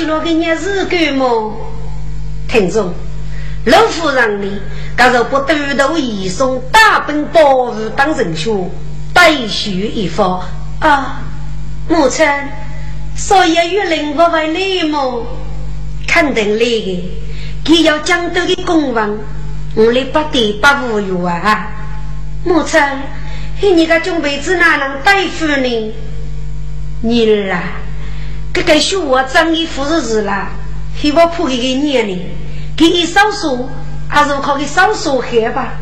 [0.00, 1.54] 去了个日干么？
[2.48, 2.90] 听众，
[3.66, 4.60] 老夫人呢？
[4.96, 8.70] 假如不单独移送大本保物当人兄，
[9.12, 10.42] 待续一方
[10.80, 11.20] 啊，
[11.86, 12.26] 母亲。
[13.14, 15.22] 所以与林不为礼貌，
[16.08, 17.10] 肯定来的。
[17.62, 19.18] 他要讲到的公文，
[19.74, 21.68] 我来不得不无语啊！
[22.42, 22.80] 母亲，
[23.60, 25.94] 你个准备子哪能对付呢？
[27.02, 27.62] 你儿啊，
[28.52, 30.50] 这个学我张衣服是日啦，
[31.00, 32.20] 希望破这个年龄，
[32.76, 33.68] 给一少数，
[34.08, 35.74] 还是靠给少数黑吧。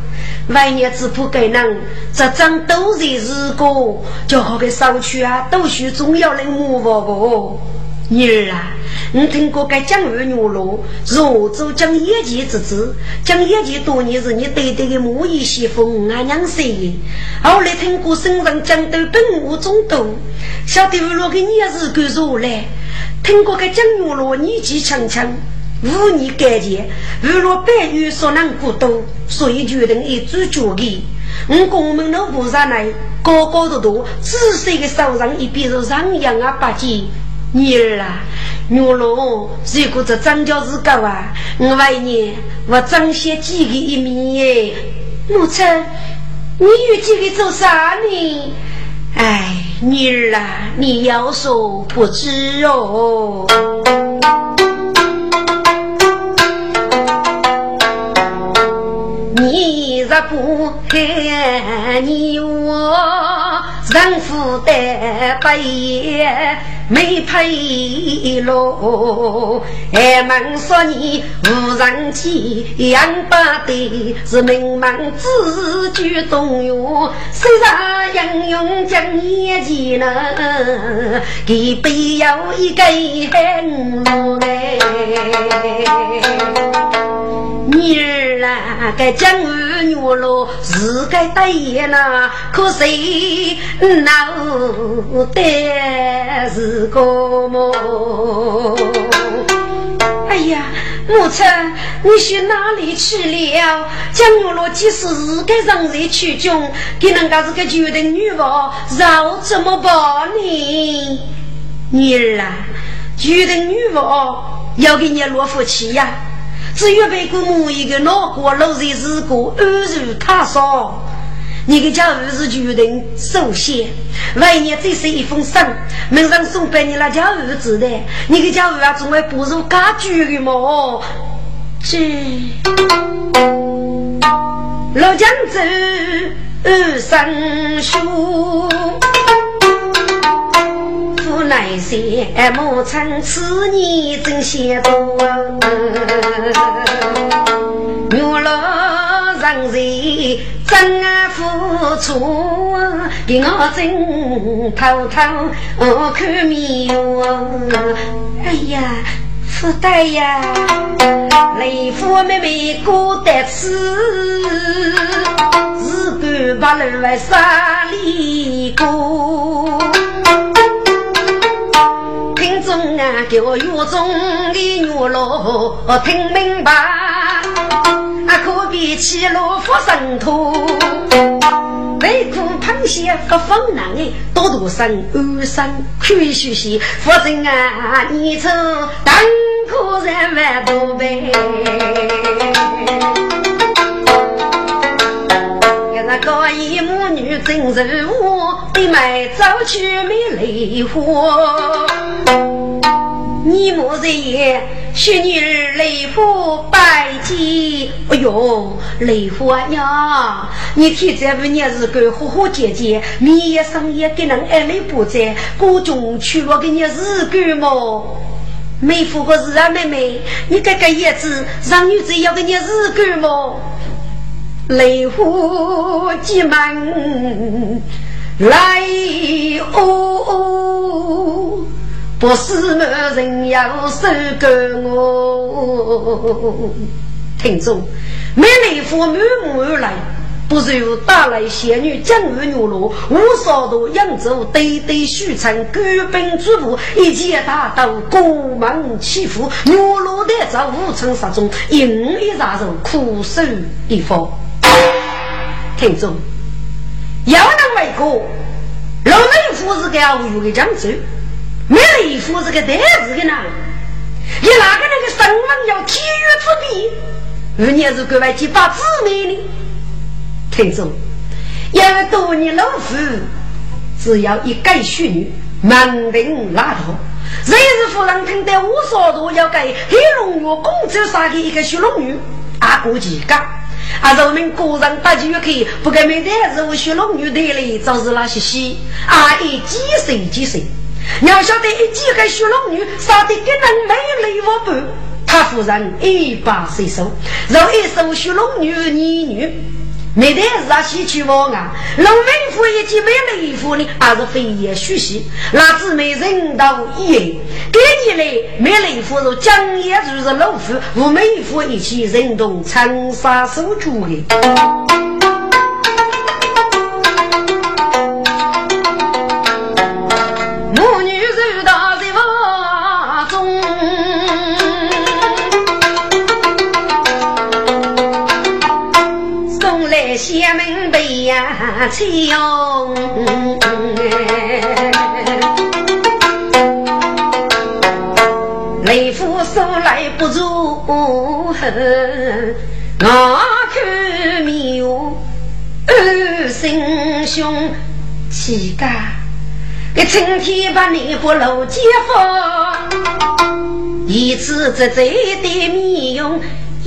[0.48, 1.80] 万一只不给人，
[2.12, 7.60] 这张都是日过，就好给少去啊，都需重要人物不？
[8.10, 8.72] 女儿啊，
[9.12, 16.98] 你听过该讲二牛罗，若做讲业绩之子，讲业绩多年是你对对的母仪媳妇俺娘生的。
[17.42, 20.16] 后来听过身上讲的本无中度，
[20.66, 21.48] 晓得如果给你
[21.78, 22.64] 是干啥来？
[23.22, 25.30] 听过该讲牛罗年纪强强。
[25.80, 31.04] 无你感觉，如若白玉所能过多，所以决定一主决的。
[31.46, 32.86] 我公们都不上来，
[33.22, 37.04] 高高的多，仔细的手上一边是上扬啊八戒，
[37.52, 38.20] 女儿啊，
[38.68, 42.34] 牛龙，如果这张家是高啊，我为你
[42.68, 44.74] 我张些几个一面。
[45.30, 45.66] 母亲，
[46.58, 48.52] 你有几个做啥呢？
[49.16, 53.46] 哎，女儿啊，你要说不知哦。
[60.28, 62.92] 不恨你我
[63.90, 66.22] 人负担不一，
[66.88, 69.62] 没配喽。
[69.92, 77.10] 还问说你无人机养不得，是名门子举动哟。
[77.32, 80.06] 虽然英勇将业绩呢，
[81.46, 82.26] 给背有
[82.58, 82.82] 一个
[83.32, 84.04] 恨
[84.42, 84.78] 哎。
[87.78, 92.30] 女儿啊，该江儿女喽，是该得意了。
[92.52, 93.56] 可谁
[94.02, 97.00] 脑袋是个
[97.48, 98.76] 么？
[100.28, 100.64] 哎呀，
[101.08, 101.46] 母亲，
[102.02, 103.88] 你去哪里去了？
[104.12, 109.92] 江儿罗即使是该让人去中，给人家是个决定女娃，要怎么办
[110.36, 111.20] 呢？
[111.92, 112.52] 女儿啊，
[113.16, 114.42] 决定女娃
[114.76, 116.08] 要给你落夫妻呀。
[116.74, 121.04] 只有被姑母一个老过老日子过，安如他说。
[121.66, 123.90] 你的家务是决定首先，
[124.36, 125.62] 万一这是一封信，
[126.08, 127.86] 门上送给你那家务子的，
[128.26, 130.52] 你的家务啊，总会不如家具的嘛。
[131.84, 131.98] 这
[134.94, 135.60] 老江州
[136.64, 138.68] 二生书。
[141.48, 145.16] 来些莫称此年真些多，
[148.10, 148.50] 原来
[149.40, 152.76] 人人真付出，
[153.26, 155.20] 给我真偷偷
[155.78, 157.66] 我看面哦。
[158.44, 158.78] 哎呀，
[159.48, 160.42] 福袋呀，
[161.58, 163.72] 雷夫妹妹过得吃，
[165.80, 169.78] 日干八路来沙里过。
[172.62, 174.08] 中啊，给我院中
[174.52, 180.52] 的女老听明白，啊，可别起落发生土，
[182.00, 185.64] 内裤螃蟹和风浪哎，多多生二生
[186.00, 188.50] 看学习，否则啊，你从
[189.04, 189.14] 当
[189.68, 191.32] 客人万多倍。
[195.92, 201.86] 给那高一母女真是我，被买早去没泪花。
[203.44, 204.62] 你莫在言，
[204.94, 207.90] 许女儿雷夫拜祭。
[208.10, 218.16] 哎呦，雷夫啊娘，你听这五年日子和和姐姐，你也生也给人爱来不在，各种去了给你日子么？
[218.80, 223.60] 没夫个事啊，妹妹，你这个叶子让女子要给你日子么？
[224.68, 226.76] 雷夫急忙
[228.38, 228.82] 来
[229.72, 231.64] 哦。
[232.18, 232.84] 不是某
[233.14, 234.08] 人要收
[234.40, 234.48] 购
[234.82, 236.74] 我，
[237.40, 237.80] 听众，
[238.34, 239.10] 美丽妇满
[239.44, 239.92] 目而来，
[240.48, 248.20] 不是有大来仙女江河牛罗，无少多扬州堆堆许城，官兵诸部一切大刀，国
[248.56, 253.40] 门起伏，牛罗的在五城杀中，硬一杀手，苦守
[253.86, 254.28] 一方。
[255.76, 256.16] 听众，
[257.26, 258.20] 要能为国，
[259.04, 260.88] 老美夫是个要有的江州。
[261.68, 263.34] 没雷夫是个带子的呢，
[264.40, 267.62] 你哪个那个身份要体育之比？
[267.62, 269.38] 二年是格外几把姊妹呢？
[270.50, 270.90] 听众，
[271.72, 272.96] 要多年老夫，
[274.02, 275.30] 只要一改虚女，
[275.60, 276.94] 满顶拉头。
[277.44, 282.16] 谁是夫人听得无所多，要给黑龙月公主杀的一个血龙女，
[282.60, 283.34] 阿过几个？
[283.34, 288.74] 啊，我们个人打起去，不给每天是我血龙女带来，就是那些些
[289.06, 290.62] 阿姨几岁几岁。
[291.20, 294.72] 你要晓得，一几个血龙女杀的跟人没泪我不，
[295.26, 297.10] 他夫人一把随手，
[297.48, 299.62] 让一手血龙女女女，
[300.14, 307.22] 没得是啊西去王啊，龙妹夫一见没泪夫呢，还是飞檐学习，那姊妹人道一言，
[307.72, 308.24] 给你来
[308.58, 315.17] 没泪夫如江夜就是老夫，和妹夫一起人动长沙守住的。
[331.88, 332.94] 呀催哟，
[338.84, 340.44] 雷夫说来不如
[340.86, 341.54] 我
[343.72, 345.16] 看面哟，
[345.86, 347.70] 二心兄
[348.30, 349.16] 气干，
[349.94, 351.82] 这春天把你不露肩
[352.14, 352.76] 膀，
[354.06, 355.08] 一次这这
[355.42, 356.38] 的面容。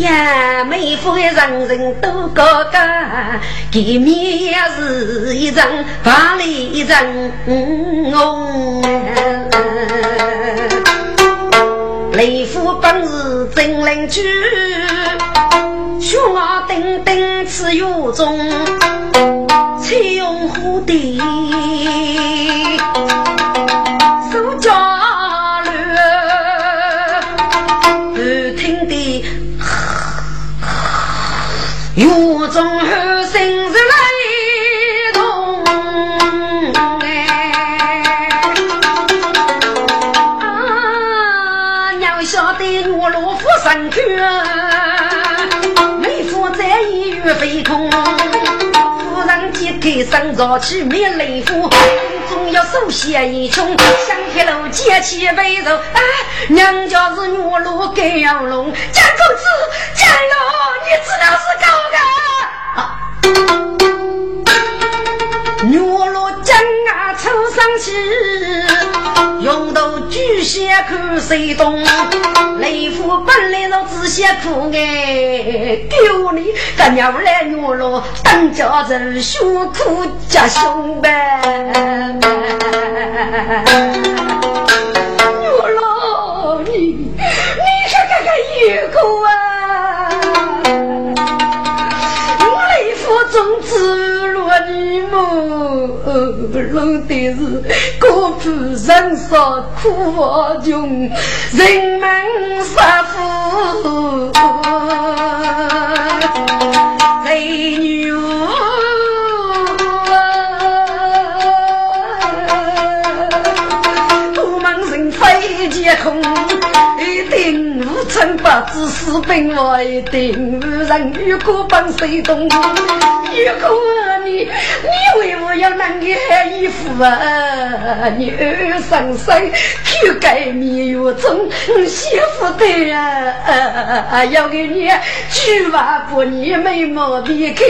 [0.02, 3.40] 呀，妹夫也人人都高干，
[3.72, 5.66] 给面也是一张
[6.04, 6.98] 白里一张
[7.46, 8.82] 红。
[12.14, 14.22] 雷夫本是真邻居，
[16.00, 18.38] 胸儿顶顶吃药中，
[19.80, 21.22] 采用蝴蝶，
[49.92, 51.70] 人揭开生早起灭雷夫，
[52.30, 53.68] 总要手写一穷，
[54.08, 56.00] 香铁路接起温柔啊！
[56.48, 59.44] 娘家是我老盖阳龙，江公子，
[59.96, 60.40] 江龙，
[60.86, 61.68] 你知道是高。
[65.64, 67.92] 牛罗江啊，抽上去，
[70.42, 71.80] 头巨蟹看谁动？
[72.60, 81.40] 雷夫本来是只想苦哎，丢你这鸟来牛罗当家人，辛苦家兄呗。
[85.42, 88.32] 牛罗，你你说这个
[88.66, 89.30] 野狗啊！
[92.80, 93.70] 雷夫总之。
[94.68, 95.02] 你
[96.04, 97.38] 们弄的是
[98.00, 99.90] 国富人少苦
[100.64, 101.10] 穷，
[101.54, 102.10] 人们
[102.64, 104.32] 杀富，
[107.24, 108.12] 美女
[114.34, 116.22] 都忙人飞结空，
[118.12, 123.70] 定无成八字士兵，我一定无人与国帮谁动，与国。
[124.24, 124.50] 你，你
[125.20, 126.06] 为何要那个
[126.52, 128.08] 衣服啊？
[128.18, 129.52] 你二生生
[129.84, 131.50] 去改面月中，
[131.88, 134.92] 媳妇的啊，要给你
[135.32, 137.66] 菊花不你眉毛别看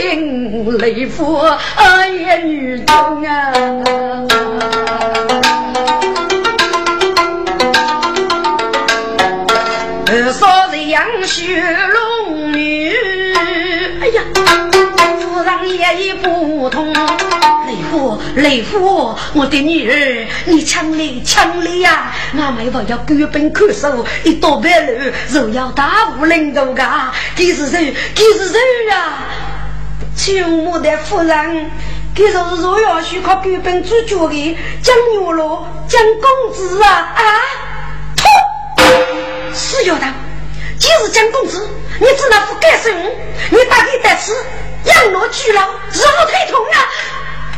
[0.78, 1.38] 雷夫，
[1.76, 3.42] 哎呀女中啊！
[10.92, 11.58] 杨雪
[12.26, 12.92] 龙女，
[13.98, 14.22] 哎呀！
[15.22, 16.92] 夫人也已不同。
[16.92, 22.12] 雷夫，雷夫，我的女儿，你强烈强烈呀！
[22.36, 27.94] 俺妹夫要举本看守，一到半路就要大武领导噶，给是谁？
[28.14, 28.58] 给是谁
[28.90, 29.14] 呀？
[30.14, 31.70] 请我的夫人，
[32.14, 37.22] 给就是若要去靠举本主角的江月罗江公子啊啊！
[39.54, 40.04] 是有的，
[40.92, 41.66] 既是江公子，
[41.98, 42.94] 你只能不该生，
[43.50, 44.32] 你打给得吃，
[44.84, 46.84] 养老俱老，肉太痛啊！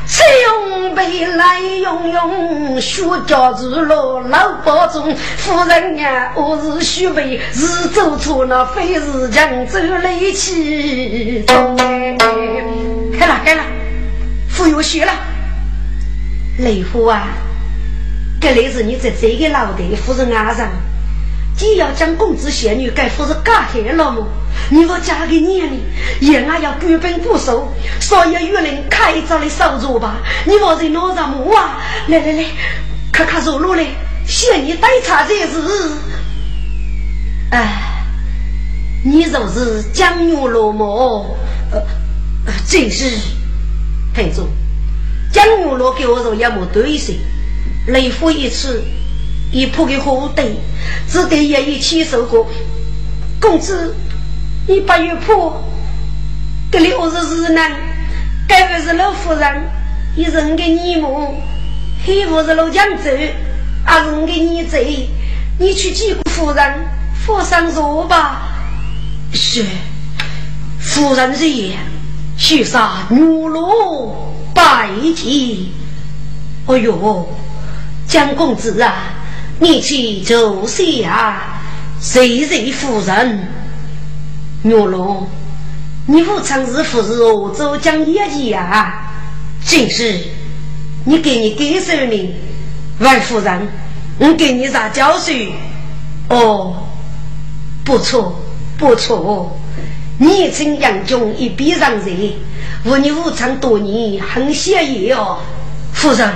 [0.06, 11.76] 谁用背来用用，学家子落老保中，夫人呀，我是虚伪，是走错了，非是强走来其中。
[13.18, 13.64] 开了开了，
[14.48, 15.12] 服有血了，
[16.58, 17.26] 雷夫啊，
[18.40, 20.68] 这里是你在这个老的夫人阿上。
[21.56, 24.26] 既要将公子仙女改夫是嫁害了么？
[24.70, 25.70] 你我嫁给你呢，
[26.20, 30.16] 也俺要根本不收，所以与人开张的手镯吧。
[30.46, 31.78] 你我在哪上么啊？
[32.08, 32.44] 来来来，
[33.12, 33.84] 看看走路来，
[34.26, 35.58] 仙女带茶这是。
[37.50, 38.04] 哎，
[39.04, 41.36] 你就是江牛罗么？
[41.70, 41.80] 呃，
[42.66, 43.16] 正是。
[44.14, 44.48] 太重，
[45.32, 47.18] 江牛罗给我说也没对谁，
[47.86, 48.82] 雷夫一次。
[49.54, 50.56] 一铺给火堆，
[51.08, 52.44] 只得也一起受过。
[53.40, 53.94] 公子，
[54.66, 55.62] 你不要破，
[56.72, 57.70] 这里我是日难，
[58.48, 59.70] 该不是老夫人，
[60.16, 61.40] 一人给你母，
[62.04, 63.10] 黑夫是老江州，
[63.86, 64.76] 二人给你走，
[65.60, 66.86] 你去见夫人，
[67.24, 68.48] 佛上坐吧。
[69.32, 69.64] 是，
[70.80, 71.78] 夫人之言，
[72.36, 74.16] 许杀奴奴
[74.52, 75.72] 百计。
[76.66, 77.28] 哎呦，
[78.08, 79.14] 江公子啊！
[79.64, 81.40] 你去做下，
[81.98, 83.48] 谁谁夫人？
[84.62, 85.26] 岳龙，
[86.06, 89.10] 你父亲是不是我周江业绩呀？
[89.64, 90.20] 正是，
[91.06, 92.34] 你给你给手呢？
[92.98, 93.66] 万夫人，
[94.18, 95.32] 我给你啥教授？
[96.28, 96.86] 哦，
[97.86, 98.38] 不错
[98.76, 99.58] 不错，
[100.18, 102.34] 你曾杨中一笔上人，
[102.84, 105.38] 我你武昌多年很谢意哦。
[105.94, 106.30] 夫人，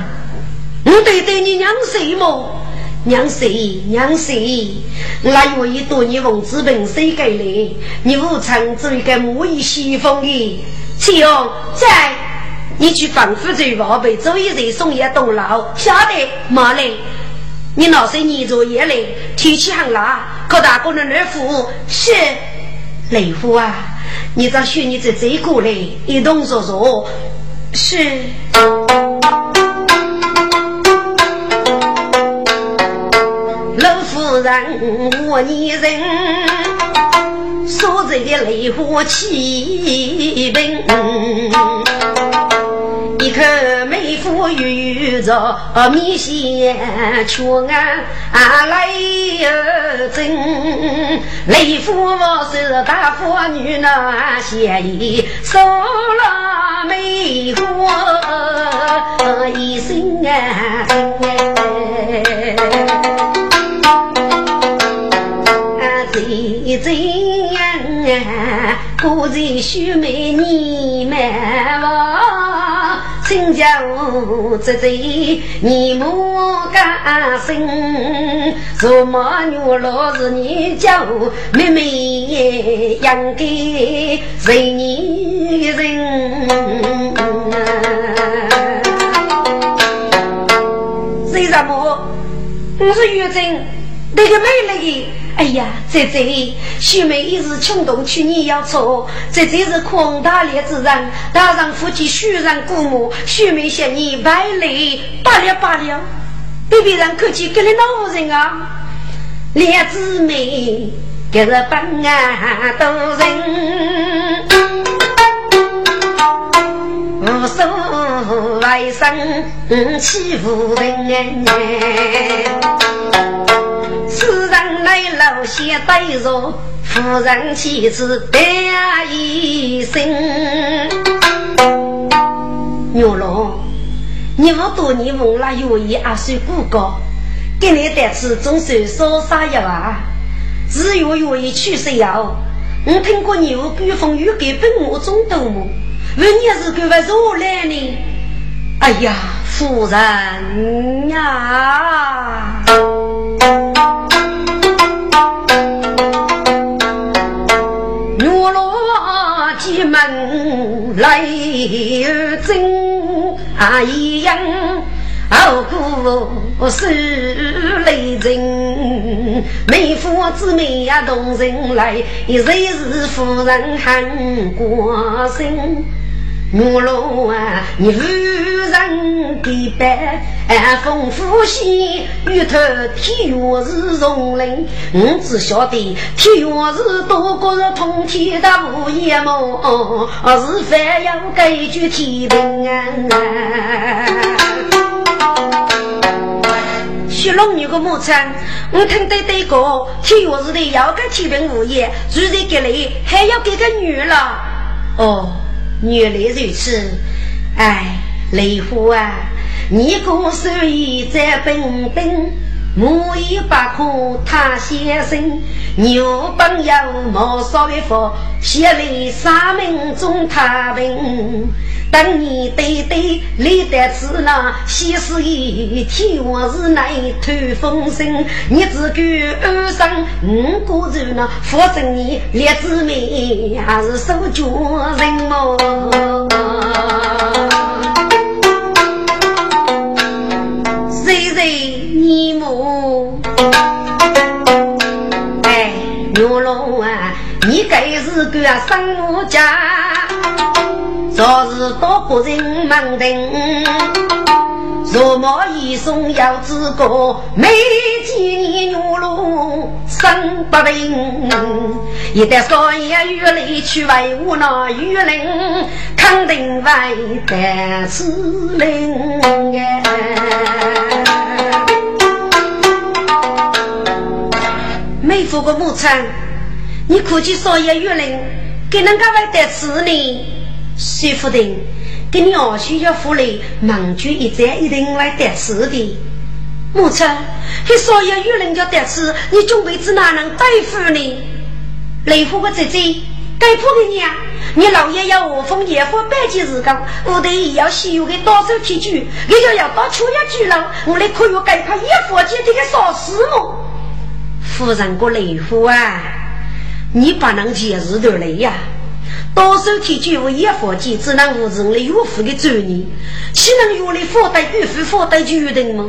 [0.86, 2.57] 我得对你娘谁么？
[3.04, 4.68] 娘谁娘谁？
[5.22, 7.74] 那我一朵你奉子本谁给来？
[8.02, 10.64] 你无常做一个木衣西风的，
[10.98, 12.12] 七勇在，
[12.76, 16.90] 你去防府做宝贝，走一人送一栋楼，晓得马来？
[17.76, 18.94] 你老是你做夜来，
[19.36, 20.04] 天气很冷，
[20.48, 22.12] 可大哥的儿夫是
[23.10, 23.74] 雷夫啊！
[24.34, 25.72] 你咋学你这这过来，
[26.06, 27.08] 一动说说
[27.72, 27.96] 是。
[34.42, 36.00] 人我女人，
[37.66, 40.84] 所在的雷火气奔，
[43.20, 43.40] 一口
[43.88, 45.58] 美妇遇着
[45.92, 46.76] 米线，
[47.26, 47.42] 却
[48.32, 48.86] 俺来
[50.14, 50.30] 真。
[51.46, 52.08] 雷夫
[52.52, 57.64] 是大妇女那嫌疑，收了美国
[59.56, 60.86] 一身啊。
[66.76, 66.92] 怎
[67.52, 67.62] 样？
[69.00, 71.16] 古人须美你们
[71.80, 77.66] 我，新家屋子在你莫干心。
[78.80, 81.04] 若么女老是你家
[81.54, 86.48] 妹妹养的随你人。
[91.32, 92.06] 为什么？
[92.78, 93.42] 我是月正，
[94.14, 94.44] 那个美
[94.80, 95.17] 丽的。
[95.38, 106.00] 哎呀，这这秀妹一时冲动，去年要错，这这是宽大烈之人，大丈夫妻虚然过目，秀妹嫌你外累，罢了罢了，
[106.68, 108.82] 被别人看起跟你闹人啊！
[109.54, 110.90] 两姊妹
[111.32, 113.28] 隔着本啊都人，
[117.22, 119.08] 无所外生
[120.00, 121.44] 欺负人。
[124.08, 128.40] 此人来老些对着夫人妻子得
[129.12, 130.02] 一生。
[132.94, 133.50] 牛龙，
[134.38, 136.94] 你我多年问了愿意阿叔姑哥，
[137.60, 140.00] 给你带次总算少啥药啊？
[140.70, 142.34] 只有愿意去谁药？
[142.86, 145.68] 我听过牛古风雨给本我中斗么？
[146.16, 147.98] 问你是干什么来呢？
[148.80, 149.12] 哎呀，
[149.44, 152.64] 夫人呀！
[159.88, 161.26] 门来
[162.46, 164.36] 争啊一样，
[165.30, 174.04] 傲骨是雷人，美妇之美呀动人来，一谁是夫人喊
[174.54, 175.84] 过声？
[176.50, 180.22] 我龙啊，你夫人的白，
[180.82, 182.58] 风呼吸，与他
[182.96, 184.66] 天月是容人。
[184.94, 189.60] 我只晓得天月是多国是通天的无言梦，
[190.24, 192.82] 是凡要改句天平啊。
[197.10, 198.14] 徐龙女的母亲，
[198.72, 204.40] 我听得对个天月是的要改天平无言，如今给你还要给个女了
[204.96, 205.30] 哦。
[205.82, 206.98] 原来如此，
[207.56, 207.98] 哎，
[208.32, 209.30] 雷虎啊，
[209.70, 212.32] 你可手艺在本本，
[212.78, 215.42] 木一把苦他先生，
[215.74, 216.72] 牛帮友
[217.12, 218.08] 莫少一副，
[218.40, 221.52] 血泪三门中他平。
[221.90, 229.02] 当你对对立得此那，西施一天我是来透风声，你只管
[229.42, 234.44] 安生五个人呢，否则你列子妹还是守脚
[234.96, 235.56] 人么？
[246.18, 247.14] 牛龙啊，
[247.46, 249.40] 你该是个生我家。
[251.14, 253.64] 昨日多个人忙等，
[254.92, 257.46] 若莫一送要知个，每
[258.04, 261.78] 见你牛龙生不平。
[262.14, 265.24] 一旦少爷与来去为我那玉林，
[265.96, 266.70] 肯定为
[267.28, 269.20] 得此灵
[269.56, 269.82] 哎。
[275.18, 275.90] 没付过母亲，
[276.86, 278.20] 你可去少爷玉林，
[278.70, 280.26] 给人家为得此呢？
[280.76, 281.56] 师傅的，
[282.08, 283.24] 给你二叔要付来，
[283.60, 285.98] 忙住一站一定来得吃的。
[286.72, 287.04] 母亲，
[287.68, 291.16] 你少爷有人家得吃，你准备子哪能对付呢？
[292.04, 292.94] 雷虎的姐姐，
[293.40, 294.14] 该铺给你啊！
[294.54, 303.64] 你老爷要我封爷夫百几日岗，我得也要西游给多少铁具，你就要到秋叶居了，我来可以该怕爷夫姐这个傻事么？
[304.56, 306.02] 夫人个雷虎啊，
[306.92, 308.52] 你不能节日的来呀！
[309.34, 312.84] 多少天就为一佛经，只能无人来岳父的专业，
[313.32, 315.84] 岂能用来负担岳父负担决定吗？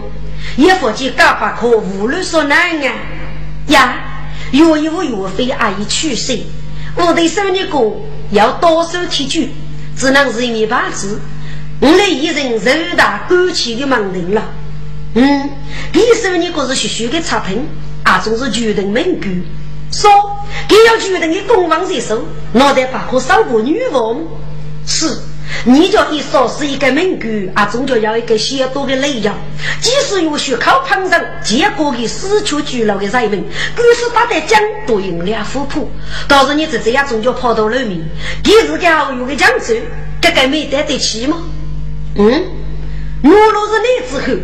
[0.56, 2.94] 一佛经干不可，无论说难啊！
[3.68, 3.96] 呀，
[4.52, 6.38] 有一位岳飞阿姨去世，
[6.96, 9.42] 我的生日过要多少天就，
[9.98, 11.18] 只能是一面白纸。
[11.82, 14.44] 我来一人肉大干气的忙定了。
[15.16, 15.50] 嗯，
[15.94, 17.68] 你生日过是学学的差评，
[18.04, 19.42] 啊，总是决定门规。
[19.92, 20.10] 说，
[20.68, 24.22] 给要决定你公王接手，脑袋把可少个女王。
[24.86, 25.18] 是，
[25.66, 29.34] 你叫一说是一个名句，啊，终究要一个写多的内容。
[29.82, 33.44] 即使有学考旁人，结果给死去拘牢的人民，
[33.76, 35.90] 故事打得讲都用两副谱。
[36.28, 38.08] 倒是你这这样终究跑到了面，
[38.44, 39.76] 你自己好有个讲究，
[40.22, 41.38] 这个没得得起吗？
[42.16, 42.44] 嗯，
[43.24, 44.38] 我若是你之后，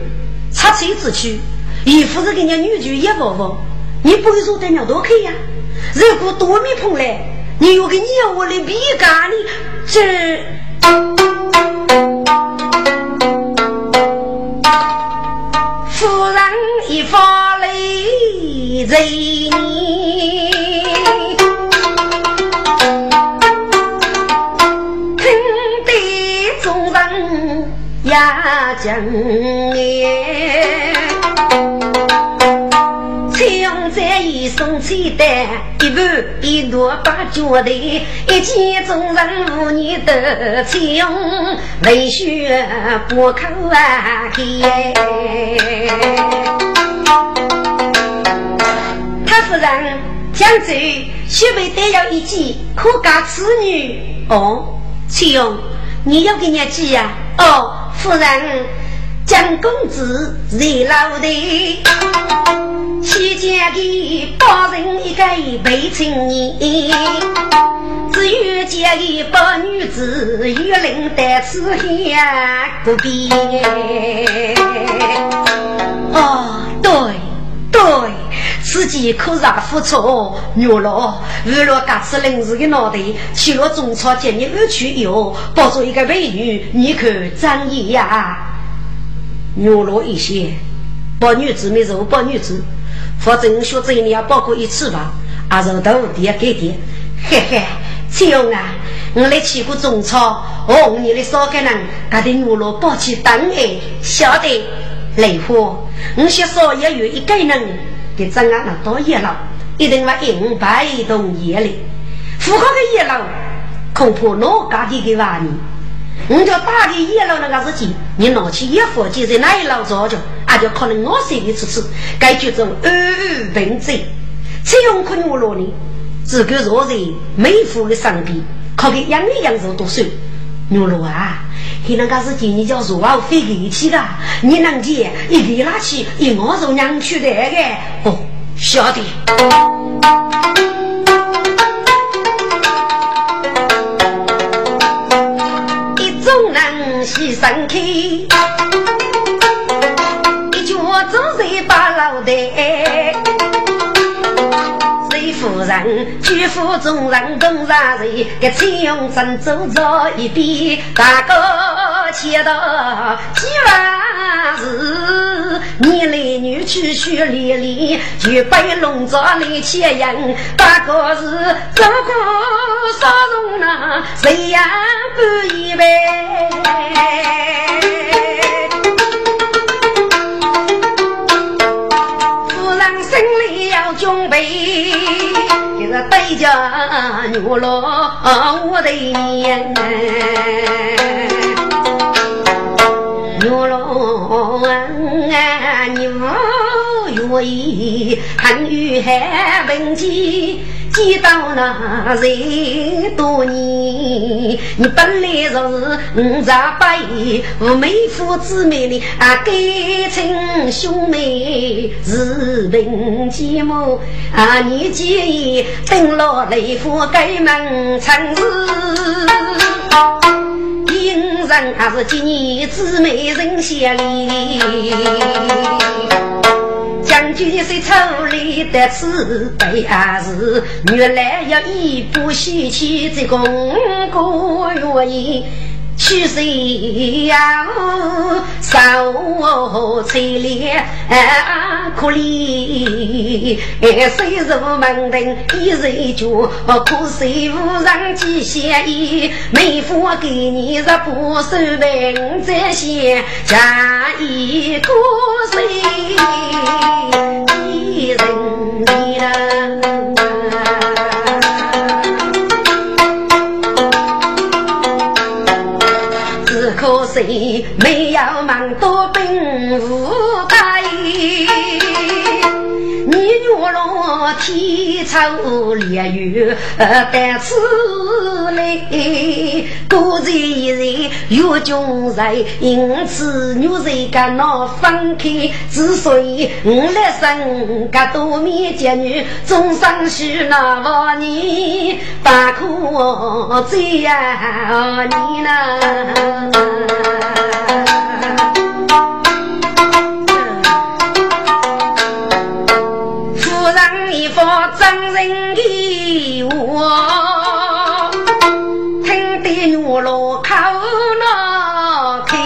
[0.55, 1.39] 插车之去，
[1.85, 3.57] 衣服是给人家女婿一窝窝。
[4.03, 5.31] 你不会说得了多开呀？
[5.93, 7.21] 如果多米碰来，
[7.59, 9.35] 你又给你要我的皮干呢
[9.85, 10.01] 这
[15.91, 16.41] 夫人
[16.89, 18.99] 一发泪在
[28.15, 28.73] 人呀
[33.33, 35.27] 讲再一送菜单，
[35.81, 41.05] 一盘一箩把脚的，一见众人无你的菜用，
[41.83, 42.65] 为学
[43.09, 44.31] 不口啊！
[49.25, 49.99] 他夫人
[50.33, 50.67] 江州
[51.27, 54.79] 学备得要一计，可嫁此女哦。
[55.09, 55.57] 翠用，
[56.05, 57.09] 你要给人家记呀？
[57.37, 58.65] 哦，夫人。
[59.25, 61.83] 蒋公子热老的，
[63.01, 65.23] 期间的大人一个
[65.63, 66.93] 陪衬你，
[68.13, 71.83] 只有见一把女子，玉林带刺香
[72.83, 73.31] 不边。
[76.13, 76.91] 哦，对
[77.71, 77.81] 对，
[78.65, 80.35] 此计可让不错。
[80.55, 82.99] 女老为了嘎此临时的脑袋，
[83.35, 88.57] 去了中草见你而去以后，抱着一个美女，你看张意呀？
[89.53, 90.49] 女老一些，
[91.19, 92.63] 包女子没肉，包女子，
[93.19, 95.13] 反正学这一年包括一次吧，
[95.47, 96.75] 啊，肉到底要给点，
[97.29, 97.61] 嘿嘿。
[98.17, 98.73] 这样啊，
[99.13, 104.63] 我来去过中草，哦，你的少个人，他的牛肉包起当哎，晓得？
[105.17, 105.77] 雷虎，
[106.17, 107.47] 我先说也有一个人
[108.15, 109.35] 给张安那多热闹，
[109.77, 111.79] 一定把银百栋夜里，
[112.39, 113.21] 富豪的热闹，
[113.93, 115.49] 恐怕哪家的给玩你？
[116.29, 121.83] 我叫大的热闹那个事情，你拿起一伙计在那一老早就，俺就可能我随便吃吃，
[122.17, 123.99] 该就种二二平整，
[124.63, 125.73] 这样可牛肉呢？
[126.23, 126.95] 自个若在
[127.35, 128.41] 美妇的身边，
[128.75, 130.01] 靠给养一养肉多少？
[130.69, 131.43] 牛肉啊，
[131.87, 134.03] 你那个是今年叫肉啊，飞给起的，
[134.41, 138.17] 你能接一给拉起，一我肉娘去的个哦，
[138.57, 138.99] 晓得。
[145.97, 147.77] 一种人牺牲开，
[150.57, 150.75] 一脚
[151.11, 152.31] 走在八老的。
[155.35, 158.27] 夫人，举夫众人共上谁？
[158.39, 161.33] 给钱用真走着一边，大哥
[162.11, 170.35] 切到几万事，你来女去血淋淋，就被笼罩来牵引。
[170.57, 171.21] 大哥是
[171.75, 172.13] 走过
[172.99, 174.57] 少容那，谁也
[175.15, 175.83] 不以为。
[183.97, 184.43] 准备，
[185.79, 189.73] 一个对家牛郎我的娘，
[193.41, 200.65] 牛郎啊，你不愿意，看雨还问起。
[200.93, 203.43] 见到那人多，
[204.77, 209.53] 你本来就是五杂八爷，无妹夫姊妹的啊，感
[210.11, 213.99] 情兄妹是平寂寞
[214.35, 218.41] 啊，你介意等老雷夫改门城市，
[220.93, 224.93] 应人还是今年姊妹人相离。
[227.05, 230.63] 将军是处理的此悲啊事，
[230.93, 233.39] 原来要一步西去，这功
[234.11, 235.43] 过原因。
[235.97, 237.65] 去谁呀？
[238.61, 238.73] 受
[240.03, 240.83] 催怜
[241.95, 246.25] 苦里，谁入门庭一人家？
[246.85, 249.31] 可谁无人记先意？
[249.51, 254.91] 妹夫给你这不收门在先，下一个
[255.53, 255.63] 谁
[257.71, 258.17] 一人
[258.85, 260.34] 呢？
[267.15, 270.11] 可惜没有忙多本无
[270.49, 271.47] 带，你
[273.45, 277.55] 月落天抽烈雨得此
[278.51, 278.87] 来，
[279.89, 285.29] 孤人一人有穷人，因此女人敢闹分开。
[285.69, 295.49] 之所以我来生个多面结女，终生需那万年，不可再你呢。
[309.03, 310.49] 听得女老口
[311.19, 312.37] 恼开。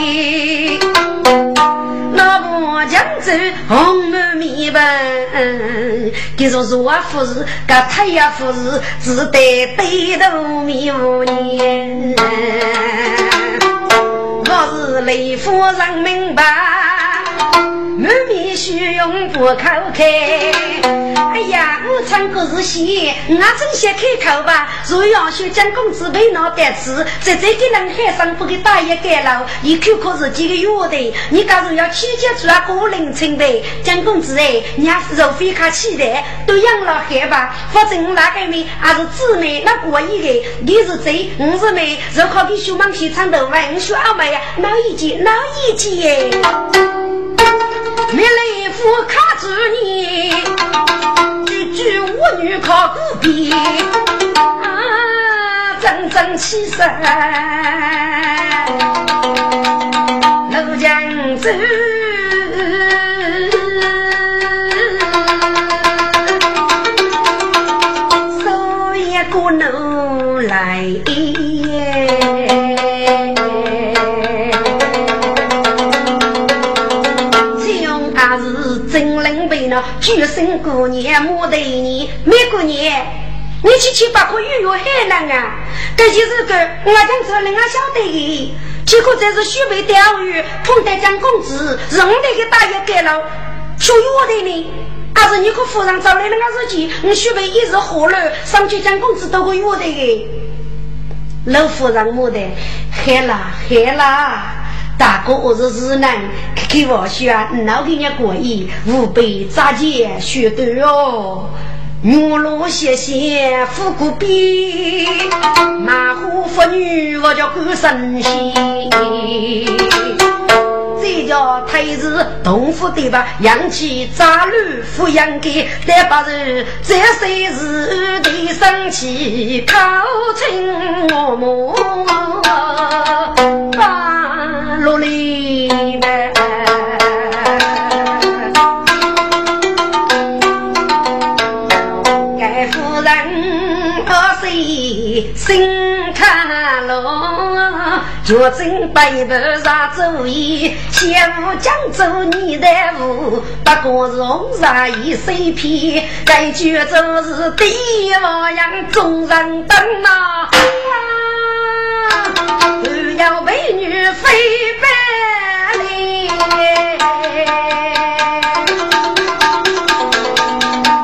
[2.13, 3.31] 那木匠子
[3.67, 12.15] 红满面问，他说是我夫人，个太阳夫人只得对头面无言。
[14.45, 16.43] 我是雷夫人明白，
[18.60, 19.56] 满面笑容不口
[19.93, 20.04] 开。
[21.32, 24.67] 哎呀，我唱歌是戏，我真想开口吧。
[24.89, 31.13] 如要说蒋公子为哪得吃，在这个人海上不给大爷盖楼，一口可是几个月的。
[31.30, 33.45] 你假如要去接住啊个人称的，
[33.82, 37.56] 蒋公子哎，你还是肉非卡期待，都养了害吧。
[37.72, 40.28] 反正我那个妹还是姊妹，那过一个，
[40.65, 45.32] 你是贼，我是妹，若靠给小忙去唱的文学阿妹呀，哪一季哪
[45.65, 46.30] 一季耶？
[48.13, 49.48] 没来福卡住
[49.84, 50.32] 你，
[51.46, 53.52] 句句我女靠古边。
[54.36, 54.63] 啊。
[56.38, 56.78] 起身，
[60.50, 60.89] 怒江
[61.38, 61.50] 走，
[68.39, 71.09] 手一个怒来。
[79.99, 83.05] 举身过年，莫对你没过年，
[83.63, 85.55] 你七七八八月月海南啊！
[85.97, 86.53] 这就是个
[86.86, 88.58] 我讲这人啊晓得的。
[88.86, 93.21] 结果这是许备钓鱼，碰得江公子，是我那个大爷给了，
[93.77, 94.73] 属于我的呢。
[95.13, 100.27] 还是你可夫人找来那个日记，我许备一日喝了，上去将公子都会我的。
[101.45, 102.39] 老夫人莫得，
[102.91, 104.68] 害了害了。
[104.99, 106.13] 大哥，我是日南，
[106.53, 111.49] 开开玩笑，老给人过意，吾辈扎结学得哦。
[112.01, 115.07] 牛罗谢谢富贵比，
[115.79, 118.53] 马户妇女我叫管神仙。
[121.01, 123.25] 这叫太子同府对吧？
[123.39, 129.79] 养起杂女抚养给，但把人这虽是的生气，靠
[130.35, 131.73] 亲我母。
[134.80, 136.34] 罗里们，
[142.39, 143.13] 该夫人
[144.06, 148.00] 可谁心看咯？
[148.24, 149.34] 就真背不
[149.65, 152.68] 上主意，先无江州你的
[153.02, 160.50] 屋，不过是红纱一身披，该绝走是帝王样众人等啊！
[163.19, 164.29] 要美女飞
[164.79, 164.88] 百
[165.84, 166.29] 里，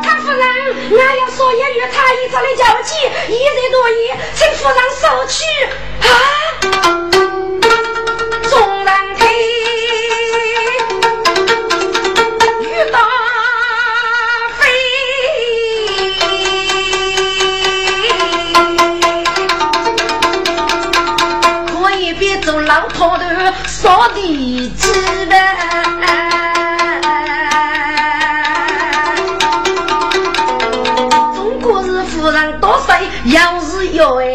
[0.01, 0.41] 他夫人，
[0.97, 2.95] 俺要说一句，他一朝的交集，
[3.27, 5.43] 一人多一，请夫人收去
[6.07, 7.04] 啊。
[24.05, 24.91] 扫地机
[25.25, 25.57] 呗，
[31.33, 32.95] 中国是富人多岁，
[33.33, 34.34] 要是要哎，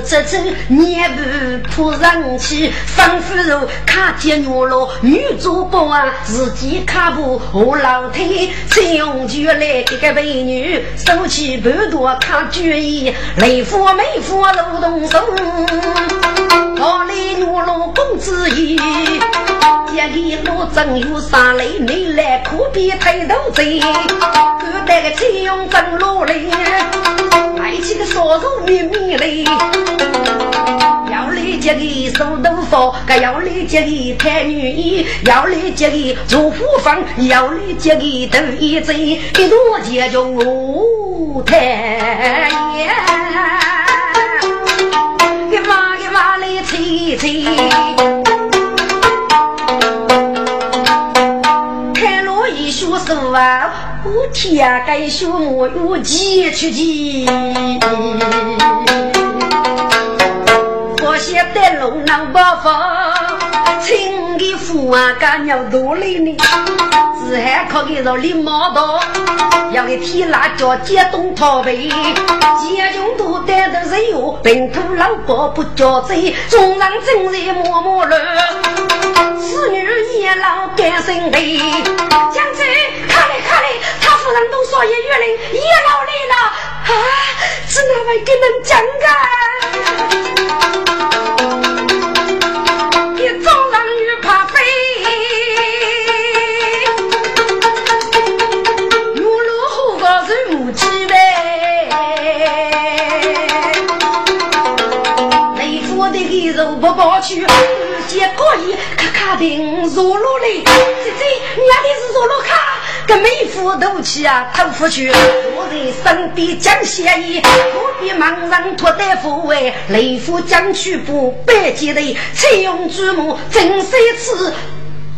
[0.00, 15.18] 这次年半扑上去，仿佛如卡见牛罗女主播啊，自己卡步下楼梯，再用脚来一个美女，手起半多看决意，雷夫美夫如动手。
[16.84, 18.76] 我来女老公子意，
[19.96, 23.62] 家里我真有啥累，你来可别抬头走。
[23.62, 26.34] 我带个钱用真落来，
[27.72, 29.44] 买起个烧肉米米嘞。
[31.10, 43.08] 要来接个收豆腐，要来接个抬女衣，要来接个做护房，要来接个头一嘴，一多钱就我抬呀。
[46.64, 47.44] 吹吹，
[51.94, 57.24] 看罗一说手啊，我天啊，该说我有几出奇，
[61.04, 63.14] 我写的龙囊宝法，
[63.80, 66.36] 请给父啊干要多累呢。
[67.28, 68.98] 只还靠给着李毛道，
[69.72, 78.18] 要给提辣椒解冻逃避，解穷都带的人哟，本土老伯不交罪，中上正在默默了，
[79.40, 79.78] 此女
[80.20, 81.56] 也老干身背，
[82.34, 82.66] 将军
[83.08, 83.36] 看来
[84.00, 86.34] 他夫人都说也月龄也老累了
[86.86, 86.92] 啊，
[87.68, 89.10] 是哪位给能讲啊？
[93.14, 94.54] 你中上女怕飞。
[106.80, 107.46] 不包去，
[108.08, 110.48] 先可以咔咔的坐落来。
[110.48, 111.24] 姐姐，
[111.56, 112.81] 你那里是坐落卡？
[113.12, 115.12] 跟妹夫斗气啊，头夫去。
[115.54, 124.50] 我在身边讲协议，何必忙人托大夫为雷夫将去不百结的，采用祖母真三次。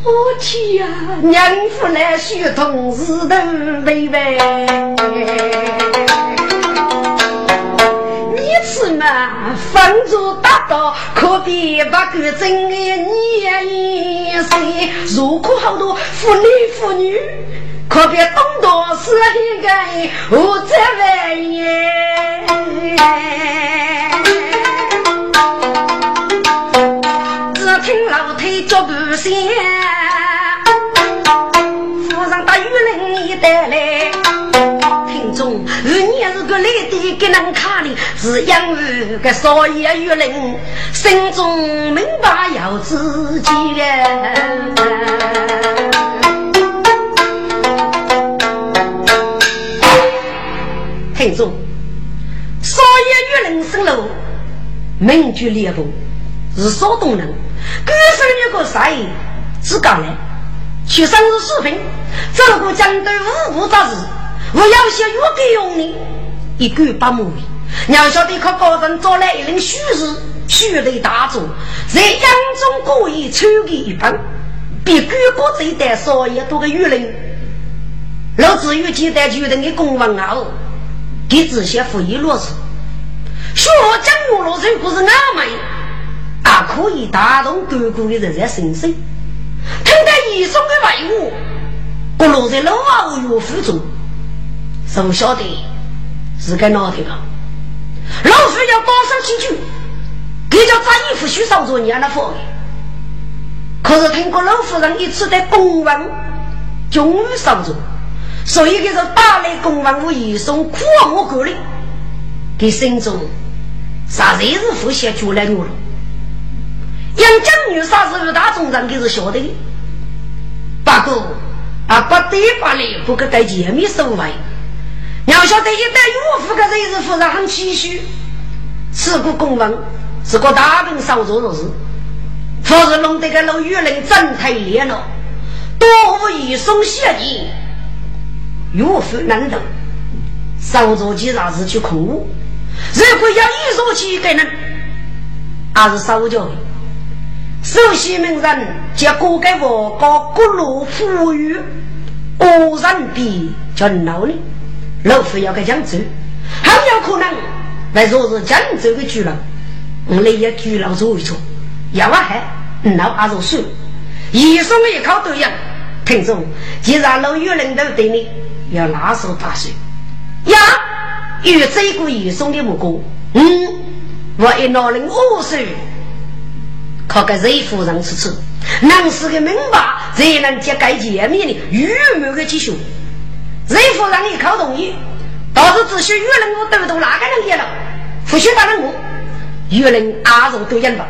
[0.03, 0.87] 我天呀，
[1.23, 3.37] 娘夫来学同事头
[3.85, 4.39] 妹妹。
[8.67, 9.07] 是嘛？
[9.73, 16.43] 房主大道可比不够真爱你一岁，如果好多妇女
[16.77, 17.21] 妇女，
[17.95, 19.69] 可别东躲西一个
[20.37, 21.63] 无这半夜。
[27.55, 29.33] 只听老太脚步声，
[32.11, 34.11] 夫人把玉林你带来。
[35.07, 40.59] 听众，如你是个来的，给人看的，是养为个少爷玉林
[40.93, 45.64] 心中明白要自己了。
[51.25, 51.51] 听众，
[52.61, 54.05] 少爷玉林生路，
[54.99, 55.87] 名居列部。
[56.55, 59.09] 是少动人，歌声有个谁？
[59.63, 60.15] 只讲来，
[60.87, 61.79] 去生日视频，
[62.35, 63.13] 这个江对
[63.49, 63.97] 五步杂事，
[64.53, 65.95] 我要些越给用你，
[66.59, 67.25] 一句八毛。
[67.89, 70.15] 娘晓得靠高人招来一领虚实，
[70.47, 71.43] 虚雷大作，
[71.89, 74.21] 在杨中故意抽给一本，
[74.85, 77.15] 比举国这一代少爷多个舆论。
[78.37, 80.37] 老子有几代决定的公文啊，
[81.29, 82.53] 给这些富裕落实，
[83.55, 85.07] 说江湖落实不是俺
[85.37, 85.47] 们。
[86.47, 88.93] 还可以打动哥哥的人在心声，
[89.83, 91.33] 听到医生的外物，
[92.19, 93.81] 不落在老二岳父中，
[95.03, 95.43] 不晓得
[96.39, 97.11] 是该哪天个？
[98.31, 99.55] 老夫要高声请求，
[100.51, 102.35] 给叫张衣服去上做娘的房。
[103.83, 106.11] 可是听过老夫人一次的公文，
[106.91, 107.75] 终于上桌，
[108.45, 110.79] 所以给是打来公文，我医生苦
[111.15, 111.53] 我过来，
[112.59, 113.19] 给心中
[114.07, 115.71] 啥日是呼吸出来我了。
[117.17, 119.55] 杨将女杀是五大总长，给是晓得的。
[120.85, 121.27] 不过
[121.89, 124.25] 啊，不得不来，不可带见面收费。
[125.27, 128.03] 要晓得一旦岳父个人是夫人很谦虚，
[128.93, 129.79] 此个公文
[130.23, 131.63] 是个大兵少做的事，
[132.63, 135.03] 否则弄得个老舆论真太烈了，
[135.79, 137.49] 多无一生血气。
[138.75, 139.61] 岳父难懂，
[140.61, 142.27] 少做几啥子去控我，
[142.93, 144.47] 如果要一说起给人，
[145.73, 146.49] 还是少教。
[147.63, 151.57] 首席名人结果给我搞各路富裕，
[152.39, 154.35] 无人比叫闹呢。
[155.05, 155.99] 老夫要给江州，
[156.63, 157.29] 很有可能
[157.93, 159.33] 来说是江州的巨人，
[160.07, 161.37] 我来也巨人做一做，
[161.93, 162.43] 要啊还
[162.91, 163.63] 闹阿如水，
[164.33, 165.51] 一送一口都样。
[166.05, 166.45] 听众，
[166.83, 168.29] 既然老有人都对你
[168.75, 169.71] 要拿手打水
[170.47, 170.59] 呀，
[171.45, 172.95] 有这个一送的目光，
[173.35, 173.73] 嗯，
[174.37, 175.65] 我一拿人五十。
[177.07, 178.35] 靠个瑞夫人吃吃，
[178.81, 179.79] 能是个明白，
[180.17, 182.77] 才能揭盖见面的愚昧的技术。
[183.69, 184.95] 瑞夫人一口同意，
[185.53, 187.65] 到时只需越人我都懂哪个人给了，
[188.29, 188.93] 不许打人我，
[189.71, 191.07] 越人阿如都认吧。